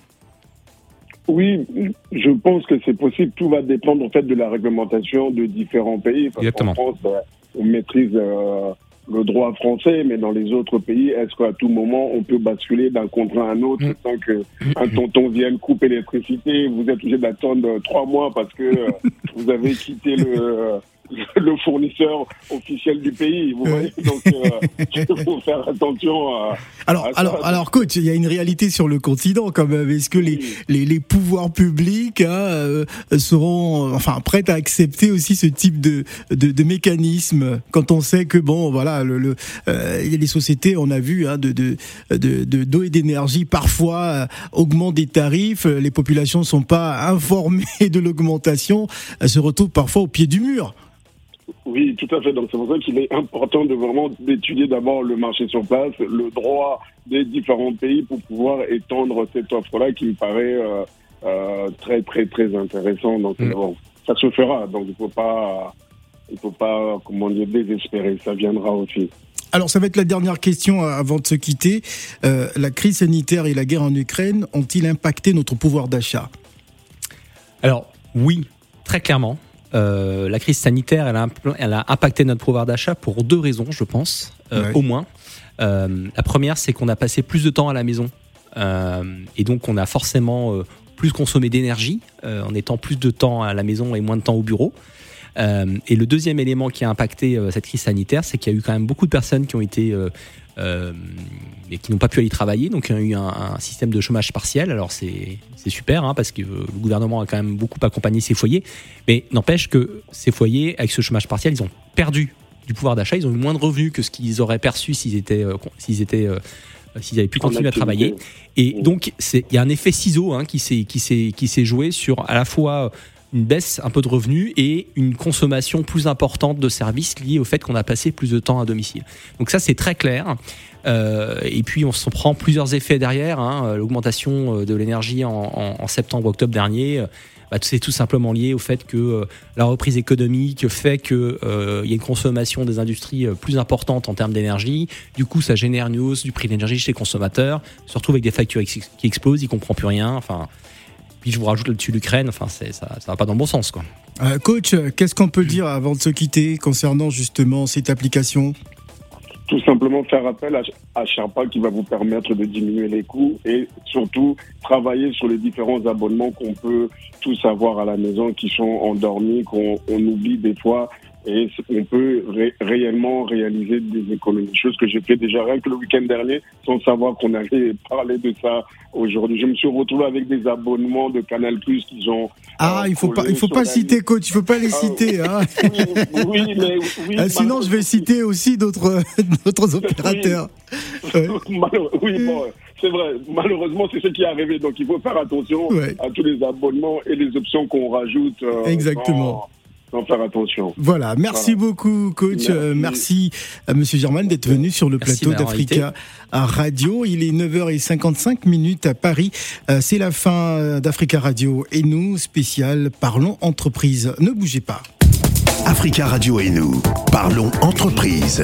Oui, 1.27 1.65
je 2.11 2.29
pense 2.29 2.65
que 2.67 2.75
c'est 2.85 2.93
possible. 2.95 3.31
Tout 3.35 3.49
va 3.49 3.63
dépendre 3.63 4.05
en 4.05 4.09
fait 4.11 4.21
de 4.21 4.35
la 4.35 4.47
réglementation 4.49 5.31
de 5.31 5.47
différents 5.47 5.97
pays. 5.97 6.29
Parce 6.29 6.45
Exactement. 6.45 6.73
France, 6.75 6.97
euh, 7.05 7.17
on 7.57 7.63
maîtrise 7.63 8.11
euh, 8.15 8.71
le 9.11 9.23
droit 9.23 9.53
français, 9.53 10.03
mais 10.03 10.17
dans 10.17 10.31
les 10.31 10.51
autres 10.51 10.79
pays, 10.79 11.09
est-ce 11.09 11.35
qu'à 11.35 11.53
tout 11.53 11.69
moment 11.69 12.11
on 12.13 12.23
peut 12.23 12.37
basculer 12.37 12.89
d'un 12.89 13.07
contrat 13.07 13.49
à 13.49 13.53
un 13.53 13.61
autre 13.61 13.85
Mm. 13.85 13.93
sans 14.03 14.17
que 14.17 14.43
un 14.75 14.87
tonton 14.87 15.29
vienne 15.29 15.59
couper 15.59 15.89
l'électricité? 15.89 16.67
Vous 16.67 16.83
êtes 16.83 16.95
obligé 16.95 17.17
d'attendre 17.17 17.79
trois 17.83 18.05
mois 18.05 18.31
parce 18.33 18.51
que 18.53 18.63
euh, 18.63 18.91
vous 19.35 19.49
avez 19.49 19.73
quitté 19.73 20.15
le, 20.15 20.79
le 21.35 21.55
fournisseur 21.63 22.25
officiel 22.49 23.01
du 23.01 23.11
pays. 23.11 23.53
Vous 23.53 23.65
voyez 23.65 23.91
Donc, 24.03 24.21
euh, 24.27 24.85
il 24.95 25.05
faut 25.23 25.39
faire 25.41 25.67
attention 25.67 26.35
à. 26.35 26.57
Alors, 26.87 27.07
à 27.07 27.13
ça. 27.13 27.19
alors, 27.19 27.45
alors, 27.45 27.71
coach, 27.71 27.95
il 27.95 28.03
y 28.03 28.09
a 28.09 28.13
une 28.13 28.27
réalité 28.27 28.69
sur 28.69 28.87
le 28.87 28.99
continent 28.99 29.51
quand 29.51 29.67
même. 29.67 29.89
Est-ce 29.89 30.09
que 30.09 30.19
les, 30.19 30.39
les, 30.67 30.85
les 30.85 30.99
pouvoirs 30.99 31.51
publics 31.51 32.21
hein, 32.21 32.29
euh, 32.29 32.85
seront, 33.17 33.93
enfin, 33.93 34.19
prêts 34.23 34.49
à 34.49 34.53
accepter 34.53 35.11
aussi 35.11 35.35
ce 35.35 35.47
type 35.47 35.79
de, 35.79 36.03
de, 36.31 36.51
de 36.51 36.63
mécanisme 36.63 37.61
quand 37.71 37.91
on 37.91 38.01
sait 38.01 38.25
que 38.25 38.37
bon, 38.37 38.71
voilà, 38.71 39.03
le, 39.03 39.17
le 39.17 39.35
euh, 39.67 40.17
des 40.17 40.27
sociétés, 40.27 40.77
on 40.77 40.89
a 40.91 40.99
vu, 40.99 41.27
hein, 41.27 41.37
de 41.37 41.51
de 41.51 41.77
de 42.09 42.43
de- 42.43 42.63
d'eau 42.63 42.83
et 42.83 42.89
d'énergie 42.89 43.45
parfois 43.45 44.01
euh, 44.03 44.25
augmentent 44.51 44.95
des 44.95 45.07
tarifs. 45.07 45.65
Les 45.65 45.91
populations 45.91 46.43
sont 46.43 46.61
pas 46.63 47.07
informées 47.09 47.63
de 47.89 47.99
l'augmentation, 47.99 48.87
elles 49.19 49.29
se 49.29 49.39
retrouvent 49.39 49.69
parfois 49.69 50.03
au 50.03 50.07
pied 50.07 50.27
du 50.27 50.39
mur. 50.39 50.73
Oui, 51.65 51.95
tout 51.95 52.13
à 52.15 52.21
fait. 52.21 52.31
Donc 52.31 52.49
c'est 52.51 52.57
pour 52.57 52.69
ça 52.69 52.77
qu'il 52.79 52.97
est 52.99 53.11
important 53.11 53.65
de 53.65 53.73
vraiment 53.73 54.09
d'étudier 54.19 54.67
d'abord 54.67 55.03
le 55.03 55.15
marché 55.15 55.47
sur 55.47 55.65
place, 55.65 55.93
le 55.99 56.29
droit 56.31 56.81
des 57.07 57.25
différents 57.25 57.73
pays 57.73 58.03
pour 58.03 58.21
pouvoir 58.21 58.61
étendre 58.69 59.27
cette 59.33 59.51
offre-là 59.51 59.91
qui 59.91 60.05
me 60.05 60.13
paraît 60.13 60.53
euh, 60.53 60.83
euh, 61.23 61.69
très 61.81 62.01
très 62.03 62.25
très 62.27 62.55
intéressant. 62.55 63.17
Donc 63.19 63.39
Mm. 63.39 63.51
bon, 63.51 63.75
ça 64.05 64.13
se 64.15 64.29
fera. 64.31 64.67
Donc 64.67 64.85
il 64.87 64.95
faut 64.95 65.07
pas, 65.09 65.73
il 66.31 66.37
faut 66.37 66.51
pas 66.51 66.99
comment 67.03 67.29
dire 67.29 67.47
désespérer. 67.47 68.17
Ça 68.23 68.33
viendra 68.33 68.71
aussi. 68.71 69.09
Alors, 69.51 69.69
ça 69.69 69.79
va 69.79 69.87
être 69.87 69.95
la 69.95 70.03
dernière 70.03 70.41
question 70.41 70.83
euh, 70.83 70.89
avant 70.89 71.17
de 71.17 71.25
se 71.25 71.35
quitter. 71.35 71.81
Euh, 72.25 72.49
la 72.57 72.71
crise 72.71 72.97
sanitaire 72.97 73.45
et 73.45 73.53
la 73.53 73.63
guerre 73.63 73.83
en 73.83 73.95
Ukraine 73.95 74.45
ont-ils 74.53 74.85
impacté 74.85 75.33
notre 75.33 75.55
pouvoir 75.55 75.87
d'achat? 75.87 76.29
Alors 77.63 77.85
oui, 78.15 78.47
très 78.83 78.99
clairement. 78.99 79.37
Euh, 79.75 80.29
la 80.29 80.39
crise 80.39 80.57
sanitaire, 80.57 81.07
elle 81.07 81.15
a, 81.17 81.27
impl- 81.27 81.55
elle 81.59 81.73
a 81.73 81.85
impacté 81.89 82.23
notre 82.23 82.43
pouvoir 82.43 82.65
d'achat 82.65 82.95
pour 82.95 83.23
deux 83.23 83.39
raisons, 83.39 83.67
je 83.69 83.83
pense, 83.83 84.33
euh, 84.53 84.71
au 84.73 84.81
moins. 84.81 85.05
Euh, 85.59 86.07
la 86.15 86.23
première, 86.23 86.57
c'est 86.57 86.73
qu'on 86.73 86.87
a 86.87 86.95
passé 86.95 87.21
plus 87.21 87.43
de 87.43 87.49
temps 87.49 87.69
à 87.69 87.73
la 87.73 87.83
maison 87.83 88.09
et 89.35 89.43
donc 89.43 89.67
on 89.67 89.75
a 89.75 89.85
forcément 89.85 90.53
plus 90.95 91.11
consommé 91.11 91.49
d'énergie 91.49 91.99
en 92.23 92.55
étant 92.55 92.77
plus 92.77 92.97
de 92.97 93.11
temps 93.11 93.43
à 93.43 93.53
la 93.53 93.63
maison 93.63 93.95
et 93.95 93.99
moins 93.99 94.15
de 94.15 94.21
temps 94.21 94.35
au 94.35 94.43
bureau. 94.43 94.71
Euh, 95.37 95.77
et 95.87 95.95
le 95.95 96.05
deuxième 96.05 96.39
élément 96.39 96.69
qui 96.69 96.85
a 96.85 96.89
impacté 96.89 97.37
euh, 97.37 97.51
cette 97.51 97.65
crise 97.65 97.81
sanitaire, 97.81 98.23
c'est 98.23 98.37
qu'il 98.37 98.53
y 98.53 98.55
a 98.55 98.59
eu 98.59 98.61
quand 98.61 98.73
même 98.73 98.85
beaucoup 98.85 99.05
de 99.05 99.11
personnes 99.11 99.47
qui 99.47 99.55
ont 99.55 99.61
été 99.61 99.91
euh, 99.91 100.09
euh, 100.57 100.93
et 101.69 101.77
qui 101.77 101.91
n'ont 101.91 101.97
pas 101.97 102.07
pu 102.07 102.19
aller 102.19 102.29
travailler, 102.29 102.69
donc 102.69 102.87
il 102.89 102.95
y 102.95 102.99
a 102.99 103.01
eu 103.01 103.15
un, 103.15 103.27
un 103.55 103.59
système 103.59 103.89
de 103.89 103.99
chômage 103.99 104.31
partiel. 104.31 104.71
Alors 104.71 104.91
c'est 104.91 105.39
c'est 105.57 105.69
super 105.69 106.05
hein, 106.05 106.13
parce 106.13 106.31
que 106.31 106.41
le 106.41 106.65
gouvernement 106.79 107.19
a 107.21 107.25
quand 107.25 107.35
même 107.37 107.57
beaucoup 107.57 107.79
accompagné 107.81 108.21
ces 108.21 108.33
foyers, 108.33 108.63
mais 109.07 109.25
n'empêche 109.31 109.67
que 109.67 110.01
ces 110.11 110.31
foyers 110.31 110.77
avec 110.77 110.91
ce 110.91 111.01
chômage 111.01 111.27
partiel, 111.27 111.53
ils 111.53 111.63
ont 111.63 111.69
perdu 111.95 112.33
du 112.67 112.73
pouvoir 112.73 112.95
d'achat, 112.95 113.17
ils 113.17 113.27
ont 113.27 113.31
eu 113.31 113.37
moins 113.37 113.53
de 113.53 113.59
revenus 113.59 113.91
que 113.91 114.01
ce 114.01 114.11
qu'ils 114.11 114.41
auraient 114.41 114.59
perçu 114.59 114.93
s'ils 114.93 115.15
étaient 115.15 115.43
euh, 115.43 115.57
s'ils 115.77 116.01
étaient 116.01 116.27
euh, 116.27 116.39
s'ils 117.01 117.19
avaient 117.19 117.27
pu 117.27 117.39
continuer 117.39 117.67
à 117.67 117.71
travailler. 117.71 118.15
Et 118.55 118.75
Mm. 118.75 118.81
donc, 118.81 119.11
il 119.33 119.43
y 119.51 119.57
a 119.57 119.61
un 119.61 119.69
effet 119.69 119.91
ciseau 119.91 120.33
hein, 120.33 120.45
qui 120.45 120.59
s'est 120.59 120.85
qui 120.85 120.99
s'est 120.99 121.33
qui 121.35 121.47
s'est 121.49 121.65
joué 121.65 121.91
sur 121.91 122.27
à 122.29 122.33
la 122.33 122.45
fois 122.45 122.91
une 123.35 123.43
baisse 123.43 123.81
un 123.83 123.89
peu 123.89 124.01
de 124.01 124.07
revenus 124.07 124.53
et 124.55 124.87
une 124.95 125.15
consommation 125.15 125.83
plus 125.83 126.07
importante 126.07 126.57
de 126.57 126.69
services 126.69 127.19
liés 127.19 127.37
au 127.37 127.43
fait 127.43 127.61
qu'on 127.61 127.75
a 127.75 127.83
passé 127.83 128.11
plus 128.13 128.31
de 128.31 128.39
temps 128.39 128.61
à 128.61 128.65
domicile. 128.65 129.03
Donc 129.39 129.49
ça, 129.51 129.59
c'est 129.59 129.75
très 129.75 129.93
clair. 129.93 130.37
Euh, 130.85 131.39
et 131.43 131.61
puis, 131.61 131.83
on 131.83 131.91
se 131.91 132.09
prend 132.09 132.33
plusieurs 132.33 132.73
effets 132.73 132.97
derrière. 132.97 133.39
hein. 133.39 133.75
L'augmentation 133.75 134.61
euh, 134.61 134.65
de 134.65 134.73
l'énergie 134.73 135.25
en, 135.25 135.87
septembre-octobre 135.87 136.53
dernier, 136.53 136.99
euh, 136.99 137.07
bah, 137.51 137.57
c'est 137.61 137.79
tout 137.79 137.91
simplement 137.91 138.31
lié 138.31 138.53
au 138.53 138.57
fait 138.57 138.85
que 138.85 138.95
euh, 138.95 139.25
la 139.57 139.65
reprise 139.65 139.97
économique 139.97 140.67
fait 140.69 140.97
qu'il 140.97 141.37
y 141.43 141.91
a 141.91 141.93
une 141.93 141.99
consommation 141.99 142.63
des 142.63 142.79
industries 142.79 143.27
euh, 143.27 143.33
plus 143.33 143.57
importante 143.57 144.07
en 144.07 144.13
termes 144.13 144.33
d'énergie. 144.33 144.87
Du 145.17 145.25
coup, 145.25 145.41
ça 145.41 145.55
génère 145.55 145.87
une 145.87 145.99
hausse 145.99 146.23
du 146.23 146.31
prix 146.31 146.47
de 146.47 146.53
l'énergie 146.53 146.79
chez 146.79 146.91
les 146.91 146.93
consommateurs. 146.93 147.61
On 147.85 147.87
se 147.89 147.97
retrouve 147.97 148.15
avec 148.15 148.23
des 148.23 148.31
factures 148.31 148.63
qui 148.63 148.81
explosent, 149.03 149.43
ils 149.43 149.49
comprennent 149.49 149.75
plus 149.75 149.87
rien. 149.87 150.13
Enfin, 150.13 150.47
puis 151.25 151.31
je 151.31 151.39
vous 151.39 151.45
rajoute 151.47 151.67
là-dessus 151.67 151.91
l'Ukraine. 151.91 152.29
Enfin, 152.29 152.47
ça, 152.47 152.71
ça 152.71 152.87
va 153.07 153.15
pas 153.15 153.25
dans 153.25 153.33
le 153.33 153.39
bon 153.39 153.47
sens, 153.47 153.71
quoi. 153.71 153.81
Euh, 154.21 154.37
Coach, 154.37 154.75
qu'est-ce 154.95 155.15
qu'on 155.15 155.27
peut 155.27 155.43
dire 155.43 155.65
avant 155.65 155.93
de 155.93 155.99
se 155.99 156.11
quitter 156.11 156.59
concernant 156.59 157.09
justement 157.09 157.65
cette 157.65 157.89
application? 157.89 158.53
Tout 159.47 159.59
simplement 159.61 160.03
faire 160.03 160.23
appel 160.27 160.55
à, 160.55 160.61
à 160.93 161.03
Sherpa 161.03 161.47
qui 161.47 161.57
va 161.57 161.69
vous 161.69 161.81
permettre 161.81 162.35
de 162.35 162.45
diminuer 162.45 162.87
les 162.87 163.01
coûts 163.01 163.39
et 163.43 163.67
surtout 163.85 164.35
travailler 164.61 165.11
sur 165.13 165.27
les 165.27 165.39
différents 165.39 165.83
abonnements 165.87 166.29
qu'on 166.29 166.53
peut 166.53 166.89
tous 167.21 167.43
avoir 167.43 167.79
à 167.79 167.85
la 167.85 167.97
maison 167.97 168.31
qui 168.31 168.47
sont 168.47 168.79
endormis, 168.83 169.43
qu'on 169.45 169.79
on 169.89 169.97
oublie 169.97 170.37
des 170.37 170.53
fois 170.53 170.91
et 171.27 171.49
on 171.69 171.83
peut 171.83 172.23
ré- 172.29 172.53
réellement 172.61 173.23
réaliser 173.23 173.79
des 173.79 174.13
économies. 174.13 174.49
Chose 174.53 174.75
que 174.77 174.87
j'ai 174.87 175.01
fait 175.01 175.15
déjà 175.15 175.43
rien 175.43 175.59
que 175.59 175.69
le 175.69 175.75
week-end 175.75 176.01
dernier 176.03 176.41
sans 176.65 176.79
savoir 176.81 177.15
qu'on 177.17 177.33
allait 177.33 177.73
parler 177.89 178.17
de 178.17 178.33
ça 178.41 178.63
aujourd'hui. 178.93 179.39
Je 179.41 179.45
me 179.47 179.55
suis 179.55 179.67
retrouvé 179.67 180.05
avec 180.05 180.27
des 180.27 180.47
abonnements 180.47 181.09
de 181.09 181.21
Canal 181.21 181.59
Plus 181.59 181.83
qui 181.85 182.07
ont 182.09 182.29
Ah, 182.59 182.83
euh, 182.83 182.89
il 182.89 182.95
faut 182.95 183.09
pas, 183.09 183.23
il 183.27 183.35
faut 183.35 183.47
pas 183.47 183.59
la 183.59 183.65
citer, 183.65 184.01
coach, 184.01 184.29
il 184.29 184.33
faut 184.33 184.41
pas 184.43 184.57
les 184.57 184.67
Ah, 184.73 184.77
citer. 184.77 185.19
Hein. 185.21 185.41
oui, 186.27 186.41
oui, 186.47 186.55
mais 186.57 186.77
oui, 187.09 187.15
Euh, 187.19 187.27
sinon, 187.29 187.61
je 187.61 187.69
vais 187.69 187.81
citer 187.81 188.23
aussi 188.23 188.57
d'autres, 188.57 189.01
d'autres 189.45 189.75
opérateurs. 189.75 190.47
Ouais. 191.13 191.27
Oui, 192.01 192.25
bon, 192.25 192.43
c'est 192.81 192.89
vrai. 192.89 193.13
Malheureusement, 193.33 193.87
c'est 193.91 193.99
ce 194.01 194.07
qui 194.09 194.23
est 194.23 194.25
arrivé. 194.27 194.59
Donc, 194.59 194.73
il 194.79 194.85
faut 194.85 194.99
faire 194.99 195.17
attention 195.17 195.67
Ouais. 195.69 195.95
à 195.99 196.09
tous 196.09 196.23
les 196.23 196.41
abonnements 196.43 196.99
et 197.05 197.15
les 197.15 197.35
options 197.35 197.67
qu'on 197.67 197.89
rajoute. 197.89 198.41
euh, 198.43 198.65
Exactement. 198.65 199.47
Sans 199.95 200.05
faire 200.05 200.21
attention. 200.21 200.73
Voilà, 200.77 201.15
merci 201.17 201.53
Voilà. 201.53 201.67
beaucoup, 201.69 202.11
coach. 202.15 202.49
Merci. 202.49 202.51
Euh, 202.51 202.73
Merci 202.75 203.29
à 203.67 203.73
Monsieur 203.73 203.97
Germain 203.97 204.23
d'être 204.23 204.47
venu 204.47 204.69
sur 204.71 204.89
le 204.89 204.97
Merci 204.97 205.25
plateau 205.25 205.43
d'Africa 205.43 205.93
Radio. 206.31 207.05
Il 207.05 207.23
est 207.23 207.31
9h55 207.31 208.47
minutes 208.47 208.85
à 208.85 208.93
Paris. 208.93 209.31
Euh, 209.69 209.79
C'est 209.81 209.97
la 209.97 210.11
fin 210.11 210.31
euh, 210.31 210.79
d'Africa 210.79 211.19
Radio 211.19 211.65
et 211.71 211.81
nous, 211.83 212.17
spécial 212.17 212.89
Parlons 212.99 213.37
Entreprise. 213.41 214.13
Ne 214.19 214.31
bougez 214.31 214.61
pas. 214.61 214.81
Africa 215.65 216.05
Radio 216.07 216.39
et 216.39 216.49
nous, 216.49 216.81
parlons 217.11 217.49
entreprise. 217.61 218.43